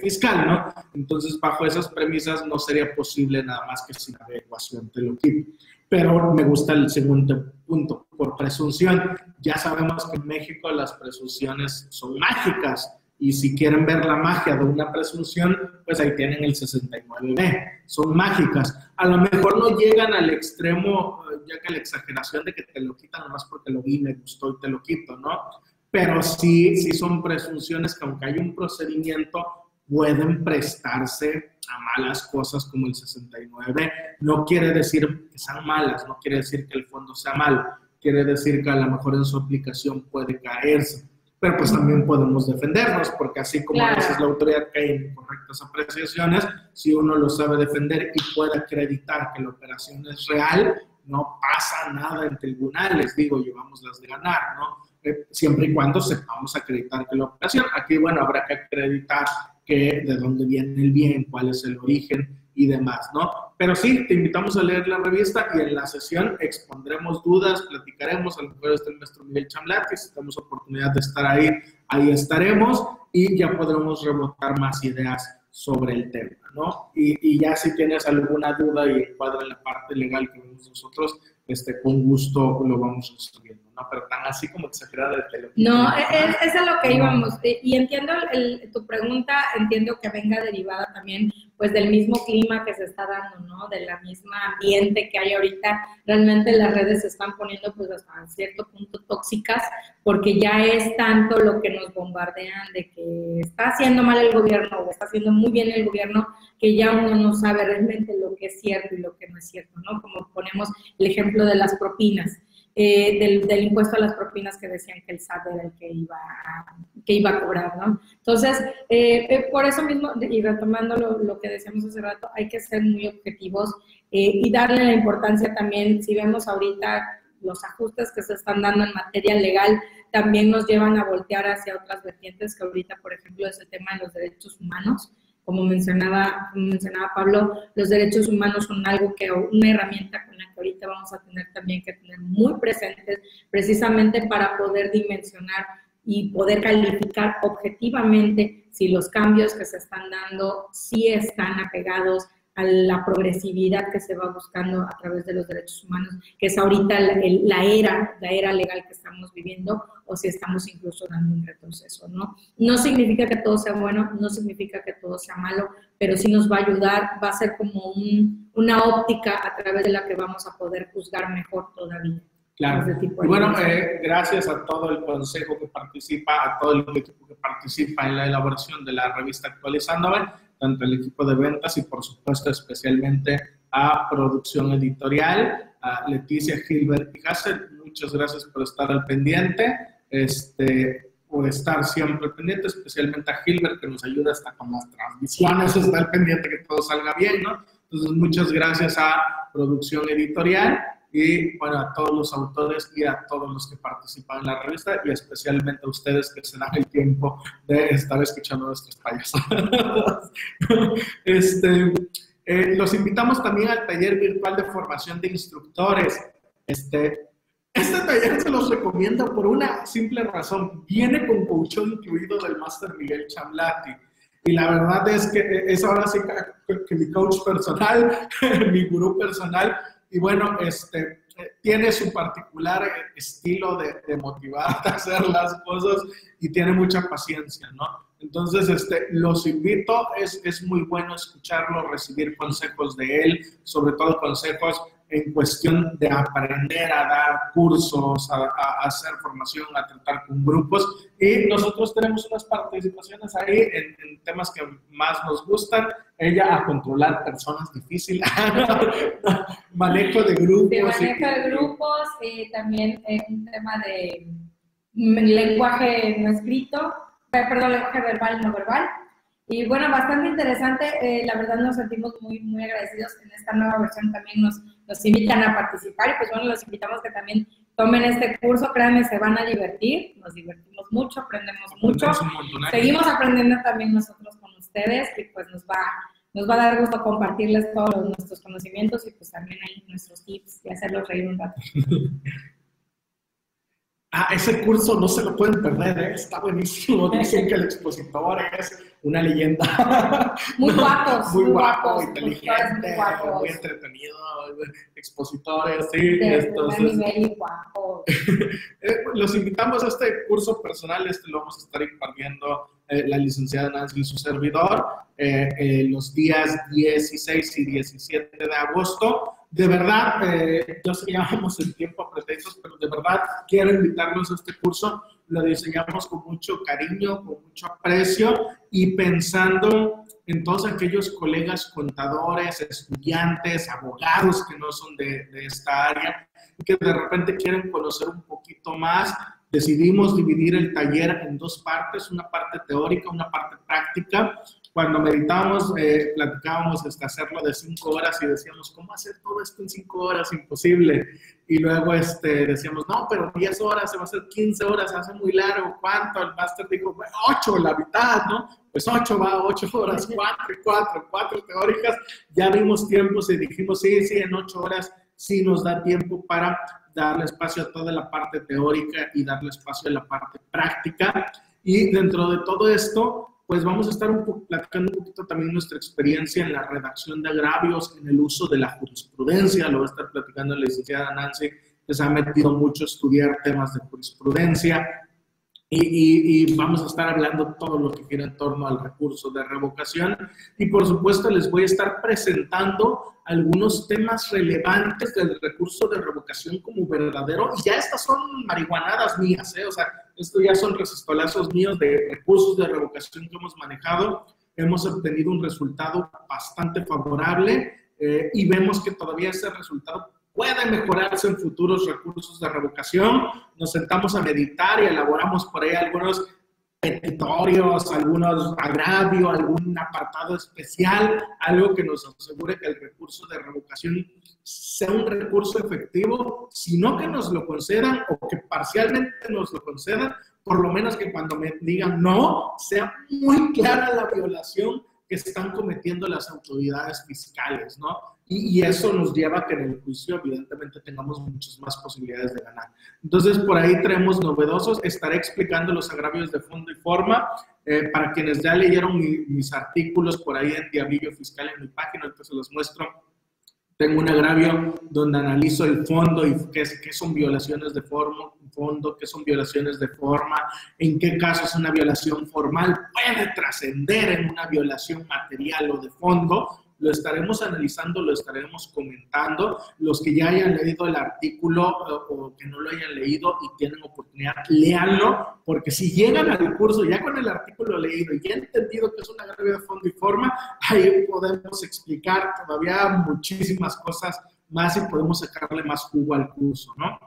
[0.00, 0.74] fiscal, ¿no?
[0.94, 5.50] Entonces, bajo esas premisas no sería posible nada más que sin adecuación te lo quito.
[5.88, 9.16] Pero me gusta el segundo punto, por presunción.
[9.40, 14.56] Ya sabemos que en México las presunciones son mágicas y si quieren ver la magia
[14.56, 17.82] de una presunción, pues ahí tienen el 69B.
[17.86, 18.90] Son mágicas.
[18.96, 22.96] A lo mejor no llegan al extremo, ya que la exageración de que te lo
[22.96, 25.30] quitan nomás porque lo vi, me gustó y te lo quito, ¿no?
[25.90, 29.44] Pero sí, sí son presunciones que aunque hay un procedimiento,
[29.88, 33.92] pueden prestarse a malas cosas como el 69.
[34.20, 37.64] No quiere decir que sean malas, no quiere decir que el fondo sea malo,
[38.00, 41.08] quiere decir que a lo mejor en su aplicación puede caerse.
[41.38, 45.62] Pero pues también podemos defendernos, porque así como a veces la autoridad cae en correctas
[45.62, 51.38] apreciaciones, si uno lo sabe defender y puede acreditar que la operación es real, no
[51.40, 54.78] pasa nada en tribunales, digo, llevamos las de ganar, ¿no?
[55.30, 59.26] Siempre y cuando sepamos acreditar que la operación, aquí, bueno, habrá que acreditar
[59.64, 63.30] que de dónde viene el bien, cuál es el origen y demás, ¿no?
[63.58, 68.38] Pero sí, te invitamos a leer la revista y en la sesión expondremos dudas, platicaremos,
[68.38, 71.50] a lo mejor está el maestro Miguel Chamlat, que si tenemos oportunidad de estar ahí,
[71.88, 76.90] ahí estaremos y ya podremos rebotar más ideas sobre el tema, ¿no?
[76.94, 80.68] Y, y ya si tienes alguna duda y encuadra en la parte legal que vemos
[80.68, 83.86] nosotros, este, con gusto lo vamos resolviendo, ¿no?
[83.90, 87.34] Pero tan así como exagerada de No, es, es, a lo que íbamos.
[87.42, 88.12] Y entiendo
[88.72, 93.46] tu pregunta, entiendo que venga derivada también pues del mismo clima que se está dando,
[93.46, 93.68] ¿no?
[93.68, 95.86] De la misma ambiente que hay ahorita.
[96.06, 99.62] Realmente las redes se están poniendo pues hasta cierto punto tóxicas
[100.02, 104.80] porque ya es tanto lo que nos bombardean de que está haciendo mal el gobierno
[104.80, 106.26] o está haciendo muy bien el gobierno
[106.58, 109.48] que ya uno no sabe realmente lo que es cierto y lo que no es
[109.48, 110.00] cierto, ¿no?
[110.00, 110.68] Como ponemos
[110.98, 112.38] el ejemplo de las propinas.
[112.78, 116.14] Eh, del, impuesto a las propinas que decían que el SAT era el que iba
[116.14, 117.98] a, que iba a cobrar, ¿no?
[118.18, 118.60] Entonces,
[118.90, 122.82] eh, eh, por eso mismo, y retomando lo, que decíamos hace rato, hay que ser
[122.82, 123.74] muy objetivos
[124.10, 127.02] y darle la importancia también, si vemos ahorita
[127.40, 129.80] los ajustes que se están dando en materia legal,
[130.12, 133.92] también nos llevan a voltear hacia otras vertientes, que ahorita, por ejemplo, es el tema
[133.94, 135.10] de los derechos humanos
[135.46, 140.54] como mencionaba, mencionaba Pablo, los derechos humanos son algo que, una herramienta con la que
[140.56, 145.64] ahorita vamos a tener también que tener muy presentes, precisamente para poder dimensionar
[146.04, 152.26] y poder calificar objetivamente si los cambios que se están dando sí están apegados
[152.56, 156.56] a la progresividad que se va buscando a través de los derechos humanos, que es
[156.56, 161.46] ahorita la, era, la era legal que estamos viviendo, o si estamos incluso dando un
[161.46, 162.34] retroceso, ¿no?
[162.56, 166.50] No significa que todo sea bueno, no significa que todo sea malo, pero sí nos
[166.50, 167.92] va a ayudar, va a ser como
[168.54, 172.22] una óptica a través de la que vamos a poder juzgar mejor todavía.
[172.56, 172.90] Claro.
[173.02, 177.34] y bueno, eh, gracias a todo el consejo que participa, a todo el equipo que
[177.34, 180.26] participa en la elaboración de la revista Actualizándome
[180.58, 183.40] tanto el equipo de ventas y por supuesto especialmente
[183.70, 187.68] a producción editorial, a Leticia Gilbert y Hassel.
[187.84, 189.76] Muchas gracias por estar al pendiente,
[190.10, 195.76] este, por estar siempre pendiente, especialmente a Gilbert que nos ayuda hasta con las transmisiones,
[195.76, 197.64] está al pendiente que todo salga bien, ¿no?
[197.90, 199.20] Entonces, muchas gracias a
[199.52, 200.78] producción editorial
[201.18, 205.00] y bueno, a todos los autores y a todos los que participan en la revista
[205.04, 209.40] y especialmente a ustedes que se dan el tiempo de estar escuchando nuestros payasos.
[211.24, 211.92] este,
[212.48, 216.16] Eh, los invitamos también al taller virtual de formación de instructores.
[216.64, 217.28] Este,
[217.74, 220.84] este taller se los recomiendo por una simple razón.
[220.86, 223.90] Viene con coaching incluido del Máster Miguel Chamlati.
[224.44, 226.20] Y la verdad es que es ahora sí
[226.68, 228.28] que, mi coach personal,
[228.70, 229.76] mi gurú personal.
[230.10, 231.24] Y bueno, este,
[231.60, 234.16] tiene su particular estilo de, de
[234.58, 236.02] a hacer las cosas
[236.40, 238.06] y tiene mucha paciencia, ¿no?
[238.20, 244.18] Entonces, este, los invito, es, es muy bueno escucharlo, recibir consejos de él, sobre todo
[244.20, 251.08] consejos en cuestión de aprender a dar cursos, a, hacer formación, a tratar con grupos.
[251.18, 255.86] Y nosotros tenemos unas participaciones ahí en, temas que más nos gustan.
[256.18, 258.28] Ella a controlar personas difíciles,
[259.74, 260.70] manejo de grupos.
[260.70, 264.26] De manejo de grupos, y también un tema de
[264.94, 266.94] lenguaje no escrito,
[267.30, 268.88] perdón, lenguaje verbal no verbal.
[269.48, 270.92] Y bueno, bastante interesante.
[271.00, 273.12] Eh, la verdad nos sentimos muy, muy agradecidos.
[273.22, 277.00] En esta nueva versión también nos, nos invitan a participar y pues bueno, los invitamos
[277.02, 278.72] que también tomen este curso.
[278.72, 280.14] Créanme, se van a divertir.
[280.18, 282.06] Nos divertimos mucho, aprendemos mucho.
[282.70, 285.78] Seguimos aprendiendo también nosotros con ustedes y pues nos va,
[286.34, 290.60] nos va a dar gusto compartirles todos nuestros conocimientos y pues también ahí nuestros tips
[290.64, 291.60] y hacerlos reír un rato.
[294.12, 296.14] Ah, ese curso no se lo pueden perder, ¿eh?
[296.14, 297.08] está buenísimo.
[297.18, 300.34] Dicen que el expositor es una leyenda.
[300.58, 301.32] Muy guapos.
[301.34, 302.96] muy, guapo, inteligente,
[303.38, 304.16] muy, entretenido,
[304.94, 306.18] expositores, sí.
[306.20, 306.98] entonces,
[308.80, 313.18] eh, los invitamos a este curso personal, este lo vamos a estar impartiendo eh, la
[313.18, 314.84] licenciada Nancy y su servidor
[315.88, 321.74] los días 16 y 17 de agosto de verdad, eh, yo sé que llevamos el
[321.74, 325.02] tiempo a pretextos, pero de verdad quiero invitarlos a este curso.
[325.28, 332.60] Lo diseñamos con mucho cariño, con mucho aprecio y pensando en todos aquellos colegas contadores,
[332.60, 336.28] estudiantes, abogados que no son de, de esta área
[336.58, 339.14] y que de repente quieren conocer un poquito más
[339.50, 344.38] decidimos dividir el taller en dos partes, una parte teórica, una parte práctica,
[344.76, 349.62] cuando meditamos, eh, platicábamos hasta hacerlo de cinco horas y decíamos, ¿cómo hacer todo esto
[349.62, 350.30] en cinco horas?
[350.34, 351.08] Imposible.
[351.48, 354.98] Y luego este, decíamos, no, pero 10 horas, se va a hacer 15 horas, se
[354.98, 355.78] hace muy largo.
[355.80, 356.20] ¿Cuánto?
[356.20, 356.94] El máster dijo,
[357.26, 358.50] 8, la mitad, ¿no?
[358.70, 361.96] Pues 8 va, 8 horas, 4 y 4, 4 teóricas.
[362.34, 366.60] Ya vimos tiempos y dijimos, sí, sí, en 8 horas sí nos da tiempo para
[366.94, 371.32] darle espacio a toda la parte teórica y darle espacio a la parte práctica.
[371.62, 374.10] Y dentro de todo esto, pues vamos a estar
[374.48, 378.58] platicando un poquito también nuestra experiencia en la redacción de agravios, en el uso de
[378.58, 381.50] la jurisprudencia, lo va a estar platicando la licenciada Nancy,
[381.86, 384.84] que se ha metido mucho a estudiar temas de jurisprudencia,
[385.68, 390.16] y, vamos a estar hablando todo lo que gira en torno al recurso de revocación.
[390.58, 396.60] Y por supuesto les voy a estar presentando algunos temas relevantes del recurso de revocación
[396.60, 397.50] como verdadero.
[397.58, 399.66] Y ya estas son marihuanadas mías, ¿eh?
[399.66, 404.26] o sea, esto ya son resistolazos míos de recursos de revocación que hemos manejado.
[404.56, 411.28] Hemos obtenido un resultado bastante favorable eh, y vemos que todavía ese resultado puede mejorarse
[411.28, 413.22] en futuros recursos de revocación.
[413.58, 416.26] Nos sentamos a meditar y elaboramos por ahí algunos
[416.80, 424.06] petitorios, algunos agravios, algún apartado especial, algo que nos asegure que el recurso de revocación
[424.42, 430.14] sea un recurso efectivo, sino que nos lo concedan o que parcialmente nos lo concedan,
[430.44, 435.52] por lo menos que cuando me digan no, sea muy clara la violación que están
[435.52, 438.15] cometiendo las autoridades fiscales, ¿no?
[438.28, 442.42] Y, eso nos lleva a que en el juicio, evidentemente, tengamos muchas más posibilidades de
[442.42, 442.70] ganar.
[443.02, 444.80] Entonces, por ahí traemos novedosos.
[444.82, 447.28] Estaré explicando los agravios de fondo y forma.
[447.64, 452.06] Eh, para quienes ya leyeron mis artículos por ahí en Diablillo Fiscal en mi página,
[452.06, 452.86] entonces los muestro.
[453.76, 458.96] Tengo un agravio donde analizo el fondo y qué, qué son violaciones de forma, fondo,
[458.96, 460.36] qué son violaciones de forma,
[460.78, 466.65] en qué casos una violación formal puede trascender en una violación material o de fondo
[466.78, 469.58] lo estaremos analizando, lo estaremos comentando.
[469.78, 471.68] Los que ya hayan leído el artículo
[472.08, 476.84] o que no lo hayan leído y tienen oportunidad, léanlo, porque si llegan al curso
[476.84, 479.92] ya con el artículo leído y ya entendido que es una grave de fondo y
[479.92, 480.36] forma,
[480.68, 484.20] ahí podemos explicar todavía muchísimas cosas
[484.50, 486.98] más y podemos sacarle más jugo al curso, ¿no?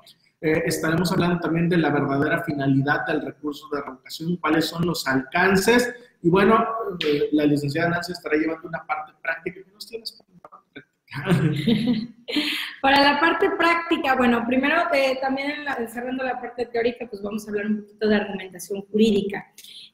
[0.42, 5.06] Eh, estaremos hablando también de la verdadera finalidad del recurso de revocación, cuáles son los
[5.06, 5.94] alcances.
[6.22, 6.68] Y bueno,
[7.06, 9.62] eh, la licenciada Nancy estará llevando una parte práctica.
[9.66, 10.18] ¿Qué nos tienes
[12.82, 17.50] para la parte práctica, bueno, primero eh, también cerrando la parte teórica, pues vamos a
[17.50, 19.52] hablar un poquito de argumentación jurídica.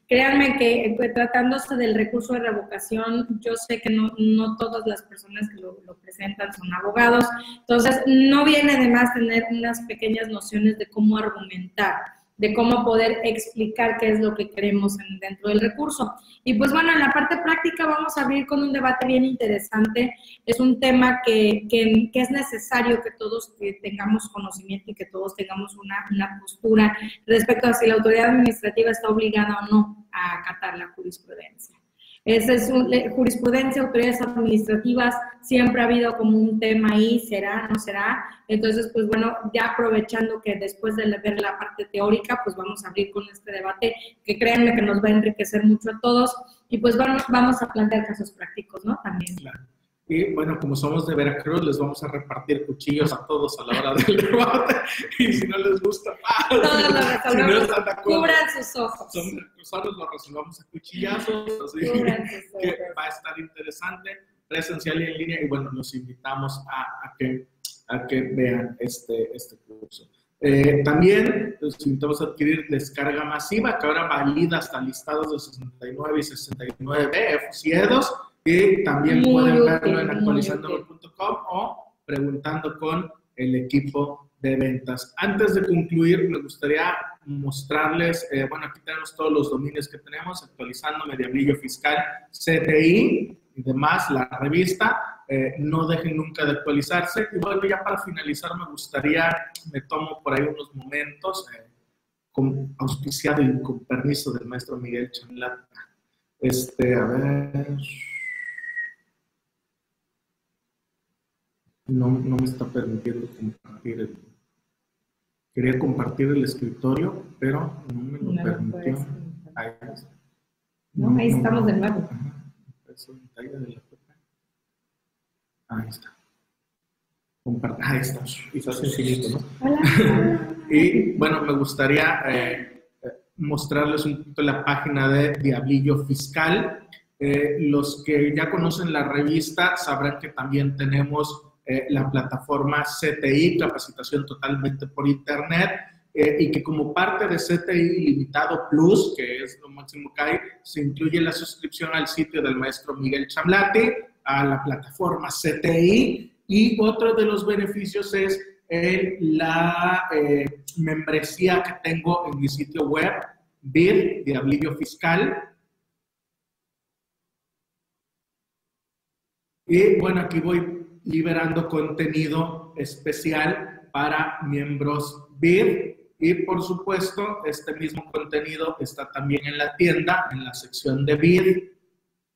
[0.07, 5.01] Créanme que eh, tratándose del recurso de revocación, yo sé que no, no todas las
[5.03, 7.25] personas que lo, presentan son abogados,
[7.59, 11.95] entonces no viene de más tener unas pequeñas nociones de cómo argumentar
[12.37, 16.13] de cómo poder explicar qué es lo que queremos dentro del recurso.
[16.43, 20.13] Y pues bueno, en la parte práctica vamos a abrir con un debate bien interesante.
[20.45, 25.75] Es un tema que, que, es necesario que todos tengamos conocimiento y que todos tengamos
[25.77, 30.77] una, una postura respecto a si la autoridad administrativa está obligada o no a acatar
[30.77, 31.74] la jurisprudencia.
[32.25, 32.71] Esa es
[33.15, 38.25] jurisprudencia, autoridades administrativas, siempre ha habido como un tema ahí, será, no será.
[38.47, 42.89] Entonces, pues bueno, ya aprovechando que después de ver la parte teórica, pues vamos a
[42.89, 46.35] abrir con este debate que créanme que nos va a enriquecer mucho a todos
[46.67, 48.99] y pues bueno, vamos a plantear casos prácticos, ¿no?
[49.03, 49.35] También.
[49.35, 49.59] Claro.
[50.07, 53.79] Y bueno, como somos de Veracruz, les vamos a repartir cuchillos a todos a la
[53.79, 54.75] hora del debate.
[55.17, 56.15] Y si no les gusta,
[56.49, 57.67] Todos lo resolvemos.
[58.03, 59.11] Cubran sus ojos.
[59.11, 61.51] Son veracruzanos, lo resolvamos a cuchillazos.
[61.65, 64.11] Así que va a estar interesante,
[64.47, 65.41] presencial y en línea.
[65.41, 67.47] Y bueno, los invitamos a, que,
[67.87, 70.07] a que vean este, este curso.
[70.39, 76.19] Eh, también los invitamos a adquirir descarga masiva, que ahora valida hasta listados de 69
[76.19, 78.05] y 69 F2
[78.45, 85.15] y también pueden verlo en actualizando.com o preguntando con el equipo de ventas.
[85.17, 86.95] Antes de concluir, me gustaría
[87.25, 91.97] mostrarles, eh, bueno, aquí tenemos todos los dominios que tenemos, actualizando Mediablillo Fiscal,
[92.31, 95.23] CTI y demás, la revista.
[95.27, 97.27] Eh, no dejen nunca de actualizarse.
[97.33, 99.35] Y bueno, ya para finalizar, me gustaría,
[99.73, 101.67] me tomo por ahí unos momentos, eh,
[102.31, 105.67] con auspiciado y con permiso del maestro Miguel Chanlata.
[106.39, 107.77] Este, a ver.
[111.87, 114.17] No, no me está permitiendo compartir el...
[115.53, 118.97] Quería compartir el escritorio, pero no me lo permitió.
[119.55, 120.09] Ahí está.
[120.93, 122.09] No, ahí estamos de nuevo.
[125.67, 126.15] Ahí está.
[127.81, 128.23] Ahí está.
[128.51, 129.45] Quizás sencillito, ¿no?
[129.61, 130.57] Hola.
[130.69, 132.89] y bueno, me gustaría eh,
[133.37, 136.87] mostrarles un poquito la página de Diablillo Fiscal.
[137.17, 143.57] Eh, los que ya conocen la revista sabrán que también tenemos eh, la plataforma CTI,
[143.57, 145.71] capacitación totalmente por Internet,
[146.13, 150.39] eh, y que como parte de CTI Limitado Plus, que es lo máximo que hay,
[150.63, 156.77] se incluye la suscripción al sitio del maestro Miguel Chamlate, a la plataforma CTI, y
[156.79, 158.39] otro de los beneficios es
[159.19, 160.45] la eh,
[160.77, 163.11] membresía que tengo en mi sitio web,
[163.61, 165.49] BIR, Diablillo Fiscal.
[169.67, 170.74] Y bueno, aquí voy
[171.05, 179.57] liberando contenido especial para miembros BIR y por supuesto este mismo contenido está también en
[179.57, 181.73] la tienda, en la sección de BIR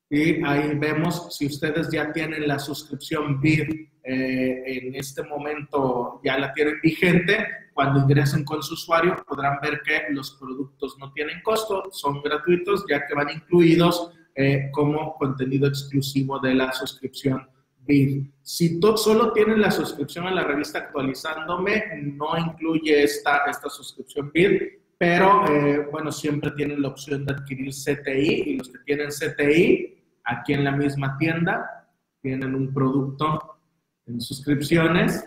[0.08, 6.38] y ahí vemos si ustedes ya tienen la suscripción BIR eh, en este momento ya
[6.38, 11.42] la tienen vigente, cuando ingresen con su usuario podrán ver que los productos no tienen
[11.42, 17.46] costo, son gratuitos ya que van incluidos eh, como contenido exclusivo de la suscripción
[18.42, 24.62] si solo tienen la suscripción a la revista actualizándome, no incluye esta, esta suscripción BID,
[24.98, 29.98] pero eh, bueno, siempre tienen la opción de adquirir CTI y los que tienen CTI,
[30.24, 31.88] aquí en la misma tienda,
[32.20, 33.60] tienen un producto
[34.06, 35.24] en suscripciones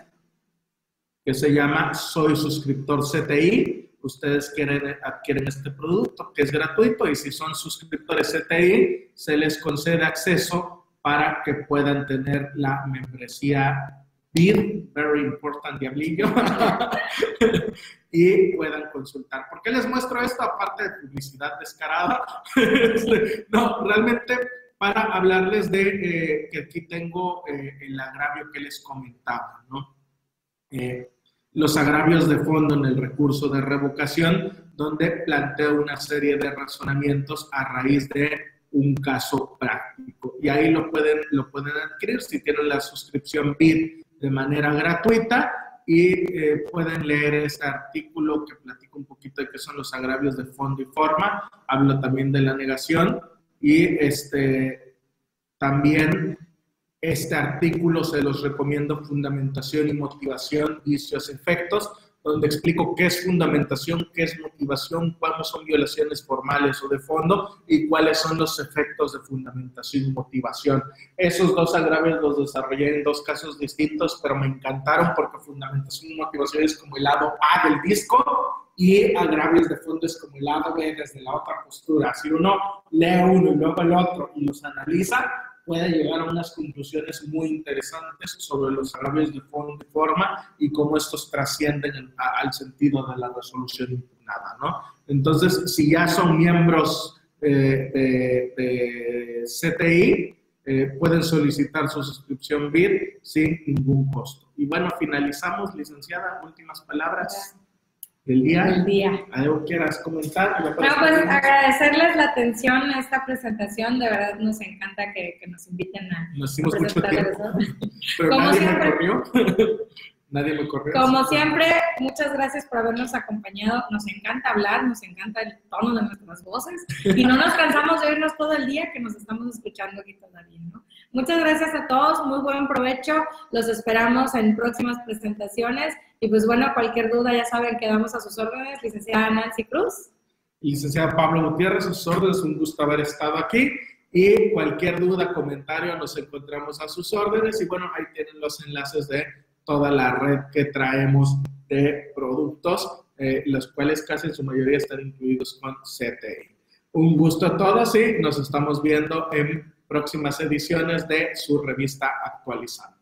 [1.24, 3.90] que se llama Soy suscriptor CTI.
[4.02, 9.58] Ustedes quieren, adquieren este producto que es gratuito y si son suscriptores CTI, se les
[9.58, 13.94] concede acceso para que puedan tener la membresía
[14.32, 16.24] BID, Very Important Diablillo,
[18.10, 19.44] y puedan consultar.
[19.50, 22.24] ¿Por qué les muestro esto aparte de publicidad descarada?
[22.56, 24.34] Este, no, realmente
[24.78, 29.94] para hablarles de eh, que aquí tengo eh, el agravio que les comentaba, ¿no?
[30.70, 31.10] Eh,
[31.52, 37.50] los agravios de fondo en el recurso de revocación, donde planteo una serie de razonamientos
[37.52, 40.36] a raíz de un caso práctico.
[40.42, 45.52] Y ahí lo pueden, lo pueden adquirir si tienen la suscripción BID de manera gratuita
[45.86, 50.36] y eh, pueden leer este artículo que platico un poquito de qué son los agravios
[50.36, 51.48] de fondo y forma.
[51.68, 53.20] Hablo también de la negación
[53.60, 54.96] y este,
[55.58, 56.36] también
[57.00, 61.92] este artículo se los recomiendo fundamentación y motivación, vicios, efectos
[62.24, 67.62] donde explico qué es fundamentación, qué es motivación, cuáles son violaciones formales o de fondo
[67.68, 70.82] y cuáles son los efectos de fundamentación y motivación.
[71.18, 76.16] Esos dos agravios los desarrollé en dos casos distintos, pero me encantaron porque fundamentación y
[76.16, 80.74] motivación es como el lado A del disco y agravios de fondos como el lado
[80.74, 82.14] B desde la otra postura.
[82.14, 82.56] Si uno
[82.90, 85.30] lee uno y luego el otro y los analiza,
[85.64, 89.40] puede llegar a unas conclusiones muy interesantes sobre los agravios de
[89.92, 94.56] forma y cómo estos trascienden al sentido de la resolución impugnada.
[94.60, 94.82] ¿no?
[95.08, 100.34] Entonces, si ya son miembros eh, de, de, CTI,
[100.66, 104.50] eh, pueden solicitar su suscripción BID sin ningún costo.
[104.56, 107.56] Y bueno, finalizamos, licenciada, últimas palabras
[108.24, 108.64] del día.
[108.64, 109.24] Del día.
[109.32, 110.64] ¿Algo quieras comentar?
[110.64, 113.98] No, pues agradecerles la atención a esta presentación.
[113.98, 116.30] De verdad nos encanta que, que nos inviten a.
[116.34, 117.52] Nos hicimos mucho tiempo.
[118.18, 119.66] Pero Como nadie siempre, me.
[120.34, 120.92] nadie me corrió.
[120.92, 121.64] Como siempre,
[122.00, 123.84] muchas gracias por habernos acompañado.
[123.90, 126.84] Nos encanta hablar, nos encanta el tono de nuestras voces.
[127.04, 130.60] Y no nos cansamos de oírnos todo el día que nos estamos escuchando aquí todavía,
[130.72, 130.84] ¿no?
[131.12, 133.14] Muchas gracias a todos, muy buen provecho.
[133.52, 135.94] Los esperamos en próximas presentaciones.
[136.18, 138.82] Y pues bueno, cualquier duda ya saben, quedamos a sus órdenes.
[138.82, 140.10] Licenciada Nancy Cruz.
[140.60, 143.70] Licenciada Pablo Gutiérrez, a sus órdenes, un gusto haber estado aquí.
[144.10, 147.60] Y cualquier duda, comentario, nos encontramos a sus órdenes.
[147.60, 151.36] Y bueno, ahí tienen los enlaces de toda la red que traemos
[151.68, 156.54] de productos, eh, los cuales casi en su mayoría están incluidos con CTI.
[156.92, 162.93] Un gusto a todos y nos estamos viendo en próximas ediciones de su revista actualizada.